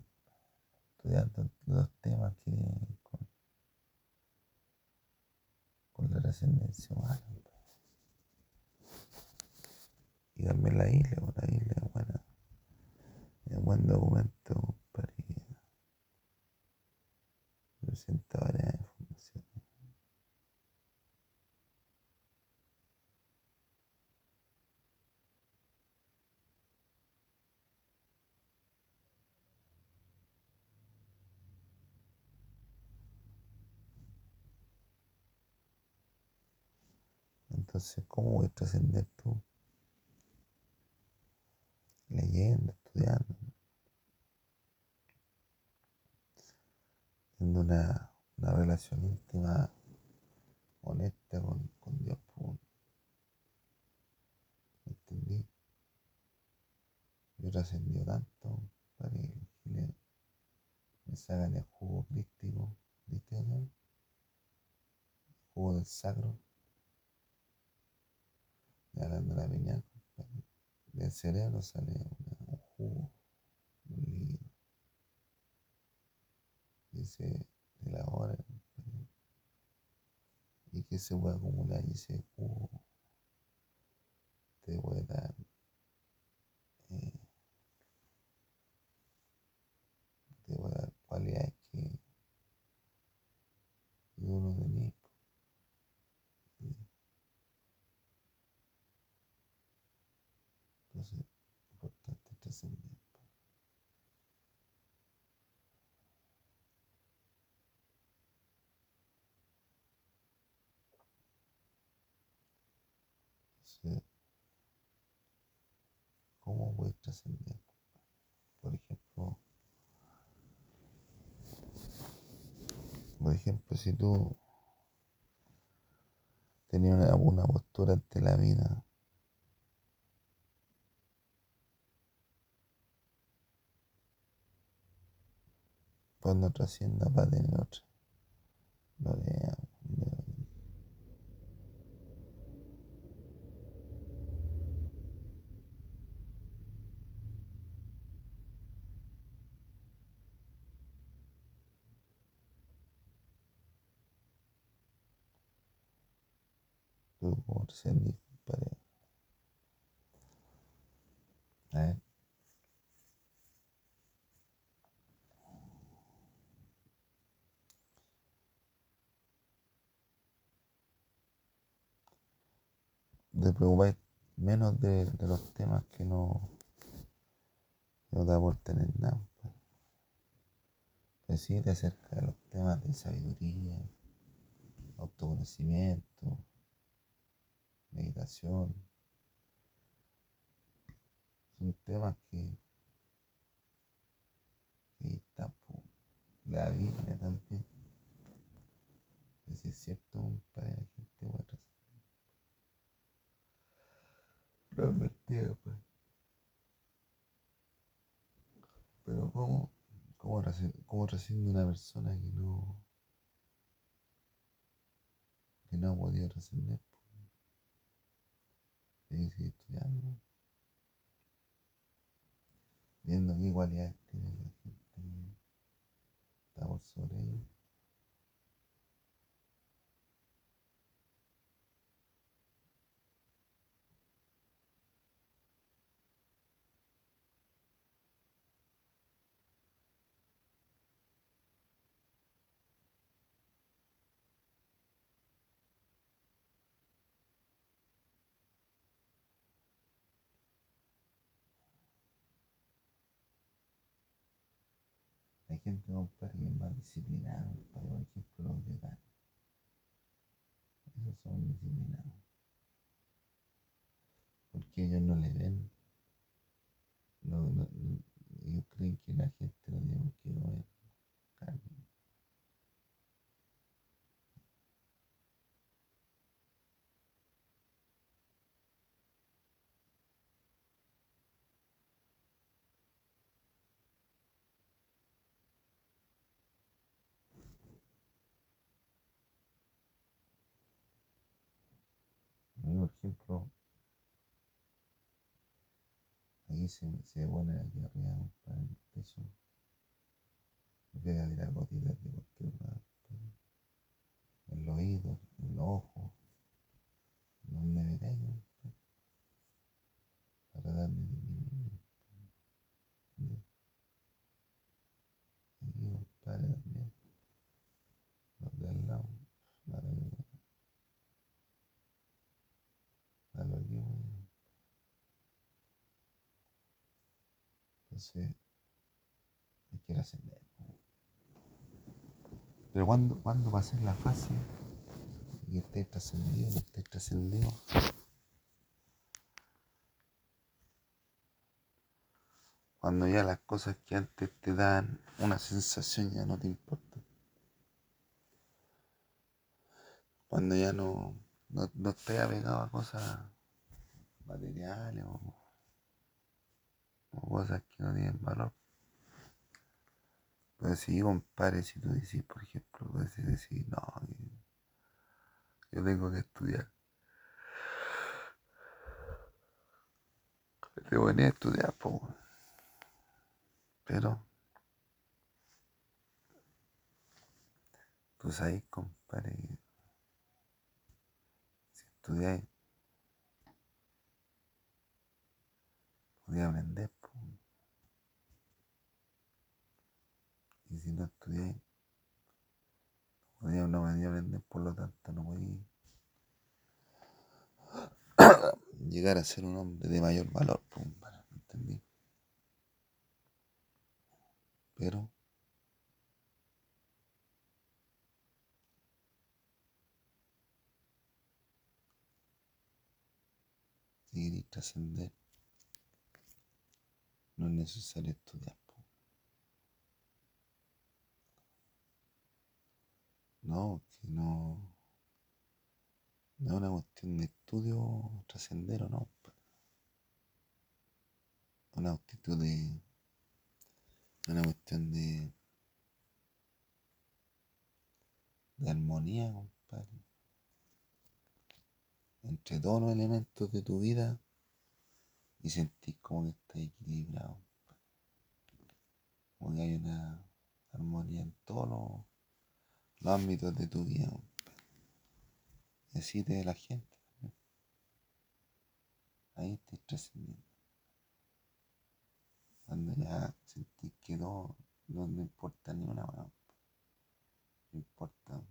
estudiando 0.92 1.50
los 1.66 1.90
temas 2.00 2.34
que 2.44 2.50
con, 3.02 3.20
con 5.92 6.10
la 6.10 6.20
trascendencia 6.20 6.94
humana. 6.96 7.22
compadre. 7.24 7.58
Y 10.36 10.44
también 10.44 10.78
la 10.78 10.88
isla, 10.88 11.16
pues, 11.20 11.36
la 11.36 11.54
isla 11.54 11.74
buena, 11.92 12.24
es 13.46 13.56
buen 13.60 13.86
documento, 13.86 14.76
compadre, 14.92 15.14
que 17.80 17.84
varias 17.84 18.08
informaciones. 18.08 18.77
Entonces, 37.78 38.04
¿cómo 38.08 38.30
voy 38.32 38.46
a 38.46 38.48
trascender 38.48 39.06
tú? 39.22 39.40
Leyendo, 42.08 42.72
estudiando, 42.72 43.36
teniendo 47.38 47.60
una, 47.60 48.10
una 48.36 48.52
relación 48.52 49.04
íntima, 49.04 49.70
honesta 50.80 51.40
con, 51.40 51.70
con 51.78 51.96
Dios, 52.00 52.18
pues, 52.34 52.58
¿me 54.84 54.92
entendí? 54.92 55.46
Yo 57.36 57.48
trascendió 57.52 58.04
tanto 58.04 58.60
para 58.96 59.10
que 59.10 59.94
me 61.06 61.16
sacan 61.16 61.54
el 61.54 61.64
jugo 61.70 62.04
crístico, 62.08 62.76
¿viste? 63.06 63.38
El 63.38 63.70
jugo 65.54 65.74
del 65.76 65.86
sacro, 65.86 66.36
la 69.06 69.48
piña, 69.48 69.82
del 70.92 71.12
cerebro 71.12 71.62
sale 71.62 71.92
un 72.46 72.56
jugo, 72.76 73.10
un 73.90 74.04
líquido. 76.92 77.46
La 77.82 78.04
hora, 78.06 78.36
compadre, 78.36 79.08
y 80.72 80.82
que 80.82 80.98
se 80.98 81.16
puede 81.16 81.36
acumular 81.36 81.84
y 81.86 81.92
ese 81.92 82.22
jugo 82.34 82.68
te 84.62 84.78
puede 84.80 85.04
dar 85.04 85.34
eh, 86.90 87.12
te 90.46 90.56
puede 90.56 90.74
dar 90.74 90.92
cualidades 91.06 91.54
que, 91.70 92.00
que 94.16 94.24
uno 94.24 94.54
tenía. 94.56 94.87
Entonces, 100.98 101.24
importante 101.74 102.34
trascender. 102.40 102.98
Entonces, 113.60 114.02
¿cómo 116.40 116.72
voy 116.72 116.92
trascender? 116.94 117.56
Por 118.60 118.74
ejemplo, 118.74 119.38
por 123.20 123.34
ejemplo, 123.36 123.76
si 123.76 123.92
tú 123.92 124.36
tenías 126.66 126.96
una, 126.96 127.14
una 127.14 127.44
postura 127.44 127.92
ante 127.92 128.20
la 128.20 128.34
vida, 128.34 128.84
cuando 136.28 136.50
trascienda 136.50 137.08
para 137.08 137.30
tener 137.30 137.58
otra. 137.58 137.80
Lo 139.00 139.12
de, 139.16 139.56
de- 139.82 140.46
trascendís, 157.64 158.16
compadre. 158.44 158.76
A 161.72 162.07
te 173.40 173.52
preocupáis 173.52 173.96
menos 174.36 174.80
de, 174.80 175.04
de 175.04 175.26
los 175.26 175.52
temas 175.54 175.84
que 175.86 176.04
no, 176.04 176.48
no 178.10 178.26
te 178.26 178.32
aporten 178.32 178.78
en 178.80 178.92
nada. 178.98 179.20
Pero 181.26 181.38
sí 181.38 181.60
te 181.62 181.70
acerca 181.70 182.16
de 182.16 182.22
los 182.22 182.36
temas 182.50 182.82
de 182.82 182.92
sabiduría, 182.94 183.78
autoconocimiento, 184.96 186.38
meditación. 187.90 188.74
Son 191.58 191.74
temas 191.84 192.16
que, 192.30 192.56
que 194.98 195.20
por 195.36 195.82
la 196.46 196.70
Biblia 196.70 197.18
también. 197.18 197.64
Pues 199.44 199.64
es 199.64 199.76
cierto, 199.76 200.18
compadre, 200.18 200.70
la 200.76 200.86
gente 200.96 201.57
pues. 205.62 205.76
Pero 209.04 209.30
¿cómo? 209.32 209.70
otra 211.02 211.18
siendo 211.18 211.50
una 211.50 211.66
persona 211.66 212.12
que 212.12 212.28
no, 212.32 212.76
que 215.70 215.76
no 215.76 215.96
podido 215.96 216.28
trascender. 216.28 216.78
Tiene 219.08 219.28
que 219.28 219.36
seguir 219.36 219.48
estudiando, 219.48 220.16
viendo 223.02 223.36
qué 223.36 223.52
cualidades 223.52 223.96
tiene 224.10 224.30
la 224.30 224.36
gente 224.36 224.80
que 224.94 225.34
está 226.50 226.66
por 226.66 226.80
sobre 226.82 227.18
ellos. 227.18 227.58
Hay 255.50 255.57
gente, 255.68 255.92
compadre, 255.92 256.38
que 256.38 256.50
más 256.50 256.74
disciplinada, 256.76 257.52
por 257.74 257.84
ejemplo, 257.84 258.22
los 258.38 258.64
veganos. 258.64 258.98
Esos 260.96 261.18
son 261.22 261.46
disciplinados. 261.46 262.12
Porque 264.50 264.84
ellos 264.84 265.02
no 265.02 265.14
le 265.16 265.28
ven. 265.30 265.70
No, 267.22 267.42
no, 267.50 267.68
ellos 268.46 268.64
creen 268.70 268.96
que 269.04 269.12
la 269.12 269.28
gente 269.38 269.54
no 269.66 269.80
tiene 269.80 270.12
qué 270.22 270.32
comer 270.32 270.64
carne. 271.38 271.78
A 292.62 292.66
mí, 292.66 292.76
por 292.76 292.90
ejemplo, 292.98 293.50
se, 296.68 296.86
se 297.04 297.26
pone 297.26 297.58
aquí 297.58 297.84
arriba 297.84 298.30
para 298.44 298.60
el 298.60 298.76
peso. 298.94 299.22
Me 300.92 301.00
pega 301.00 301.26
de 301.26 301.36
las 301.36 301.52
gotitas 301.52 302.00
de 302.02 302.10
cualquier 302.10 302.54
lado. 302.60 302.80
En 304.48 304.64
los 304.64 304.76
oídos, 304.78 305.18
en 305.38 305.56
los 305.56 305.66
ojos, 305.66 306.12
los 307.50 307.64
nevereños. 307.64 308.42
Para 310.52 310.72
darme 310.72 311.02
disminuir. 311.06 311.78
Aquí, 315.60 315.90
compadre, 315.90 316.48
también. 316.48 316.92
Los 318.40 318.58
de 318.58 318.68
al 318.68 318.86
lado. 318.86 319.08
Nada 319.66 319.82
que 319.82 320.08
que 323.68 323.74
voy. 323.74 324.18
Entonces, 327.98 328.32
hay 329.72 329.78
que 329.80 329.98
ascender. 329.98 330.40
Pero 332.72 332.86
cuando, 332.86 333.20
cuando 333.20 333.50
va 333.50 333.58
a 333.58 333.62
ser 333.64 333.80
la 333.80 333.94
fase 333.94 334.30
y 335.48 335.58
esté 335.58 335.84
trascendido, 335.84 336.58
esté 336.58 336.84
trascendido, 336.84 337.52
cuando 342.78 343.08
ya 343.08 343.24
las 343.24 343.40
cosas 343.40 343.76
que 343.84 343.96
antes 343.96 344.30
te 344.40 344.54
dan 344.54 345.00
una 345.18 345.40
sensación 345.40 346.12
ya 346.12 346.24
no 346.24 346.38
te 346.38 346.46
importan. 346.46 347.04
Cuando 350.28 350.54
ya 350.54 350.72
no, 350.72 351.18
no, 351.48 351.68
no 351.74 351.90
apegado 351.90 352.60
a 352.60 352.70
cosas 352.70 353.18
materiales 354.24 355.04
o, 355.04 355.37
o 357.22 357.28
cosas 357.28 357.62
que 357.70 357.82
no 357.82 357.92
tienen 357.94 358.18
valor. 358.22 358.52
Pues 360.58 360.80
sí, 360.80 361.00
compadre, 361.00 361.62
si 361.62 361.80
tú 361.80 361.88
decís, 361.90 362.22
por 362.24 362.42
ejemplo, 362.42 362.88
puedes 362.90 363.16
decir, 363.24 363.64
no, 363.68 363.80
yo 365.70 365.84
tengo 365.84 366.10
que 366.10 366.18
estudiar. 366.18 366.70
Te 370.88 370.96
voy 370.96 371.14
a 371.22 371.28
estudiar, 371.28 371.74
po. 371.74 372.14
Pero, 373.84 374.26
tú 378.18 378.30
sabes, 378.32 378.64
compadre, 378.70 379.36
si 381.72 381.86
estudiáis, 381.86 382.44
podía 386.24 386.48
aprender, 386.48 386.90
Y 390.70 390.78
si 390.78 390.92
no 390.92 391.04
estudiáis, 391.04 391.56
podía, 393.38 393.66
no 393.66 393.82
podía 393.82 394.08
aprender, 394.08 394.42
por 394.42 394.62
lo 394.62 394.74
tanto 394.74 395.12
no 395.12 395.24
podía 395.24 395.58
llegar 398.88 399.18
a 399.18 399.24
ser 399.24 399.44
un 399.44 399.56
hombre 399.56 399.88
de 399.88 400.00
mayor 400.00 400.30
valor, 400.30 400.62
compadre, 400.68 401.24
¿me 401.30 401.38
entendí? 401.38 401.82
Pero 404.74 405.10
si 414.04 414.22
queréis 414.22 414.48
trascender, 414.48 415.12
no 417.36 417.46
es 417.46 417.52
necesario 417.52 418.12
estudiar. 418.12 418.56
No, 423.48 423.80
que 423.90 424.06
no, 424.08 424.62
no 426.36 426.50
es 426.50 426.52
una 426.52 426.70
cuestión 426.70 427.16
de 427.16 427.24
estudio 427.24 428.24
trascender 428.26 428.82
o 428.82 428.88
no. 428.90 429.08
Una 431.72 431.92
actitud 431.92 432.38
de, 432.38 432.78
una 434.28 434.42
cuestión 434.42 434.92
de, 434.92 435.32
de 438.58 438.70
armonía, 438.70 439.32
compadre. 439.32 440.04
Entre 442.24 442.60
todos 442.60 442.82
los 442.82 442.92
elementos 442.92 443.50
de 443.50 443.62
tu 443.62 443.80
vida 443.80 444.20
y 445.40 445.48
sentir 445.48 445.98
como 446.02 446.24
que 446.24 446.30
estás 446.30 446.56
equilibrado. 446.58 447.40
Como 449.38 449.54
que 449.56 449.62
hay 449.62 449.74
una 449.76 450.22
armonía 450.72 451.22
en 451.22 451.32
todos 451.46 451.66
los, 451.66 452.17
los 453.00 453.14
ámbitos 453.14 453.54
de 453.54 453.66
tu 453.66 453.84
vida. 453.84 454.08
te 455.92 456.22
ve 456.22 456.44
la 456.44 456.54
gente. 456.54 456.98
Ahí 459.34 459.52
estás 459.52 459.80
trascendiendo. 459.86 460.42
Cuando 462.66 462.94
ya 462.96 463.34
sentís 463.44 463.92
que 464.02 464.16
no, 464.16 464.56
no, 464.88 465.06
no 465.06 465.22
importa 465.22 465.72
ni 465.72 465.84
una 465.84 466.04
weá. 466.04 466.30
No 467.72 467.78
importa. 467.78 468.42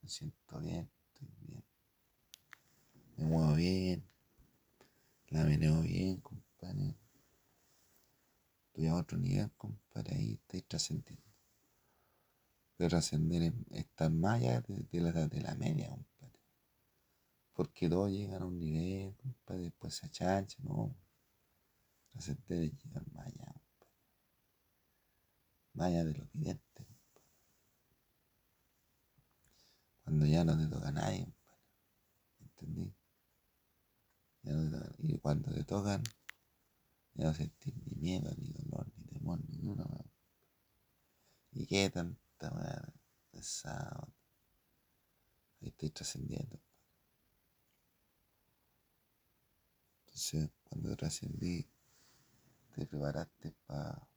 Me 0.00 0.08
siento 0.08 0.60
bien, 0.60 0.88
estoy 1.08 1.28
bien. 1.40 1.64
Me 3.16 3.24
muevo 3.24 3.54
bien. 3.54 4.04
La 5.28 5.44
meneo 5.44 5.82
bien, 5.82 6.20
compadre. 6.20 6.96
Estoy 8.66 8.86
a 8.86 8.94
otro 8.94 9.18
nivel, 9.18 9.50
compadre. 9.58 10.16
Ahí 10.16 10.32
estáis 10.34 10.64
trascendiendo. 10.66 11.29
Pero 12.80 12.88
trascender 12.88 13.42
es 13.42 13.52
estar 13.72 14.10
más 14.10 14.40
allá 14.40 14.62
de, 14.62 14.74
de 14.90 15.00
la, 15.02 15.12
de 15.12 15.40
la 15.42 15.54
media, 15.54 15.90
compadre. 15.90 16.40
Porque 17.52 17.90
todos 17.90 18.10
llegan 18.10 18.40
a 18.40 18.46
un 18.46 18.58
nivel, 18.58 19.14
compadre, 19.16 19.64
después 19.64 19.96
se 19.96 20.06
achanchan, 20.06 20.64
no. 20.64 20.96
Trascender 22.08 22.62
es 22.62 22.82
llegar 22.82 23.06
más 23.12 23.26
allá, 23.26 23.52
compadre. 25.74 26.04
De 26.04 26.14
lo 26.14 26.24
evidente, 26.24 26.86
compadre. 26.86 27.28
Cuando 30.02 30.24
ya 30.24 30.44
no 30.44 30.56
te 30.56 30.66
toca 30.66 30.88
a 30.88 30.92
nadie, 30.92 31.24
compadre. 31.26 31.62
¿Entendí? 32.40 32.94
Ya 34.42 34.52
no 34.54 34.94
Y 35.00 35.18
cuando 35.18 35.52
te 35.52 35.64
tocan, 35.64 36.02
ya 37.12 37.24
no 37.26 37.34
sentís 37.34 37.76
ni 37.76 37.94
miedo, 37.96 38.32
ni 38.38 38.52
dolor, 38.52 38.90
ni 38.96 39.04
temor, 39.04 39.38
ni 39.50 39.68
una 39.68 39.84
weá. 39.84 40.06
¿Y 41.52 41.66
qué 41.66 41.90
tanta 42.40 42.56
weá 42.56 42.82
pesado? 43.30 44.08
Ahí 45.60 45.68
estoy 45.68 45.90
trascendiendo. 45.90 46.58
Entonces, 50.06 50.50
cuando 50.64 50.96
trascendí, 50.96 51.68
te 52.74 52.86
preparaste 52.86 53.52
para 53.66 54.08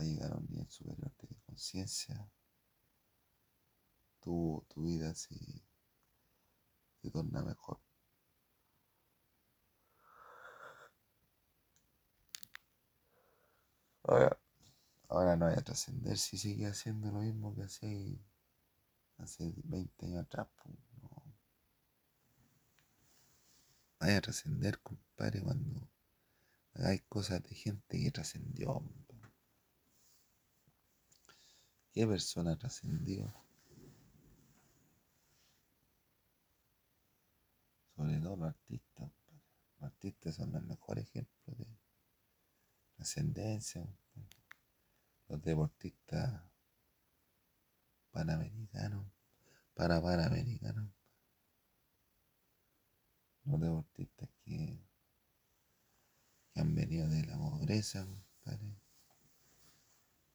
llegar 0.00 0.32
a 0.32 0.36
un 0.36 0.46
nivel 0.48 0.68
superior 0.68 1.12
de 1.22 1.36
conciencia. 1.46 2.30
Tu, 4.20 4.64
tu 4.68 4.82
vida 4.82 5.14
se, 5.14 5.36
se 7.00 7.10
torna 7.10 7.42
mejor. 7.42 7.78
Ahora, 14.02 14.38
ahora 15.08 15.36
no 15.36 15.46
voy 15.46 15.54
a 15.54 15.62
trascender 15.62 16.18
si 16.18 16.38
sigue 16.38 16.66
haciendo 16.66 17.10
lo 17.10 17.20
mismo 17.20 17.54
que 17.54 17.62
hacía 17.62 18.18
hace 19.18 19.52
20 19.64 20.06
años 20.06 20.24
atrás. 20.24 20.48
no. 21.02 21.22
Vaya 23.98 24.18
a 24.18 24.20
trascender, 24.20 24.78
compadre, 24.80 25.40
cuando 25.42 25.88
hagáis 26.74 27.02
cosas 27.08 27.42
de 27.42 27.54
gente 27.54 27.98
que 27.98 28.10
trascendió. 28.10 28.82
¿Qué 31.92 32.06
persona 32.06 32.58
trascendió? 32.58 33.32
Sobre 37.96 38.20
todo 38.20 38.36
los 38.36 38.48
artistas. 38.48 39.10
Los 39.80 39.82
artistas 39.90 40.34
son 40.34 40.52
los 40.52 40.62
mejores 40.62 41.06
ejemplos 41.08 41.56
de 41.56 41.66
trascendencia. 42.96 43.86
Los 45.28 45.42
deportistas 45.42 46.42
panamericanos, 48.10 49.06
para 49.74 50.00
panamericanos. 50.00 50.90
Los 53.44 53.60
deportistas 53.60 54.28
que, 54.44 54.80
que 56.52 56.60
han 56.60 56.74
venido 56.74 57.08
de 57.08 57.24
la 57.26 57.36
pobreza, 57.36 58.06
compadre 58.06 58.86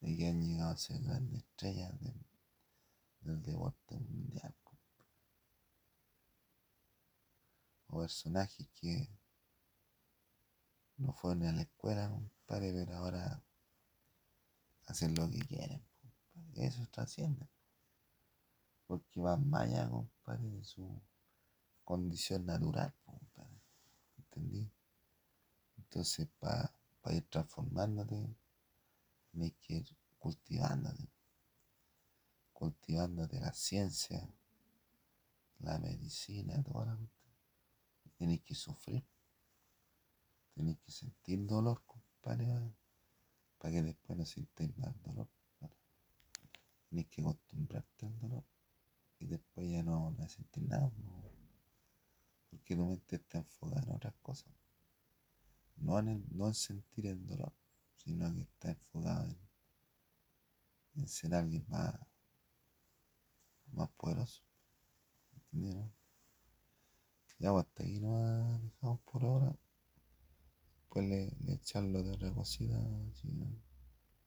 y 0.02 0.18
que 0.18 0.28
han 0.28 0.42
llegado 0.42 0.72
a 0.72 0.78
ser 0.78 1.02
grandes 1.02 1.44
estrellas 1.44 2.00
del, 2.02 2.26
del 3.22 3.42
deporte 3.44 4.00
mundial. 4.00 4.56
O 7.88 8.00
personajes 8.00 8.68
que 8.80 9.10
no 10.98 11.14
fueron 11.14 11.46
a 11.46 11.52
la 11.52 11.62
escuela, 11.64 12.10
compadre, 12.10 12.74
pero 12.74 12.96
ahora 12.96 13.44
hacen 14.92 15.16
lo 15.16 15.30
que 15.30 15.40
quieren. 15.40 15.84
Compadre. 16.02 16.68
Eso 16.68 16.86
trasciende. 16.92 17.48
Porque 18.88 19.20
van 19.20 19.50
más 19.50 19.64
allá, 19.64 19.90
compadre, 19.90 20.50
de 20.50 20.64
su 20.64 21.02
condición 21.84 22.46
natural, 22.46 22.94
compadre. 23.06 23.62
¿Entendí? 24.18 24.72
Entonces, 25.78 26.28
para 26.40 26.74
ir 27.12 27.24
transformándote, 27.30 28.36
tienes 29.32 29.54
que 29.62 29.76
ir 29.76 29.98
cultivándote, 30.20 31.10
cultivándote 32.54 33.40
la 33.40 33.54
ciencia, 33.54 34.30
la 35.60 35.80
medicina, 35.80 36.62
toda 36.64 36.86
la 36.86 36.98
Tienes 38.18 38.42
que 38.42 38.54
sufrir, 38.54 39.04
tienes 40.54 40.78
que 40.80 40.92
sentir 40.92 41.44
dolor, 41.44 41.82
compadre, 41.88 42.72
para 43.62 43.74
que 43.76 43.84
después 43.84 44.18
no 44.18 44.26
sientas 44.26 44.76
más 44.78 45.00
dolor. 45.04 45.30
Tienes 46.90 47.08
que 47.08 47.22
acostumbrarte 47.22 48.08
al 48.08 48.20
dolor 48.20 48.44
y 49.20 49.28
después 49.28 49.70
ya 49.70 49.84
no, 49.84 50.10
no 50.12 50.28
sentir 50.28 50.64
nada, 50.68 50.92
porque 52.50 52.76
tu 52.76 52.86
mente 52.86 53.18
está 53.18 53.38
enfocada 53.38 53.84
en 53.84 53.96
otras 53.96 54.16
cosas, 54.22 54.52
no 55.78 56.00
en, 56.00 56.26
no 56.32 56.48
en 56.48 56.56
sentir 56.56 57.06
el 57.06 57.26
dolor 57.26 57.54
sino 58.04 58.34
que 58.34 58.42
está 58.42 58.72
enfocado 58.72 59.36
en, 60.96 61.08
ser 61.08 61.36
alguien 61.36 61.64
más, 61.68 61.96
más 63.72 63.90
poderoso. 63.92 64.42
¿Entendieron? 65.34 65.94
Ya, 67.40 67.52
pues 67.52 67.66
hasta 67.66 67.84
aquí 67.84 68.00
nos 68.00 68.62
dejamos 68.64 69.00
por 69.02 69.24
ahora. 69.24 69.56
Después 70.94 71.08
le, 71.08 71.32
le 71.48 71.54
echarlo 71.54 72.04
de 72.04 72.34
cosita. 72.34 72.78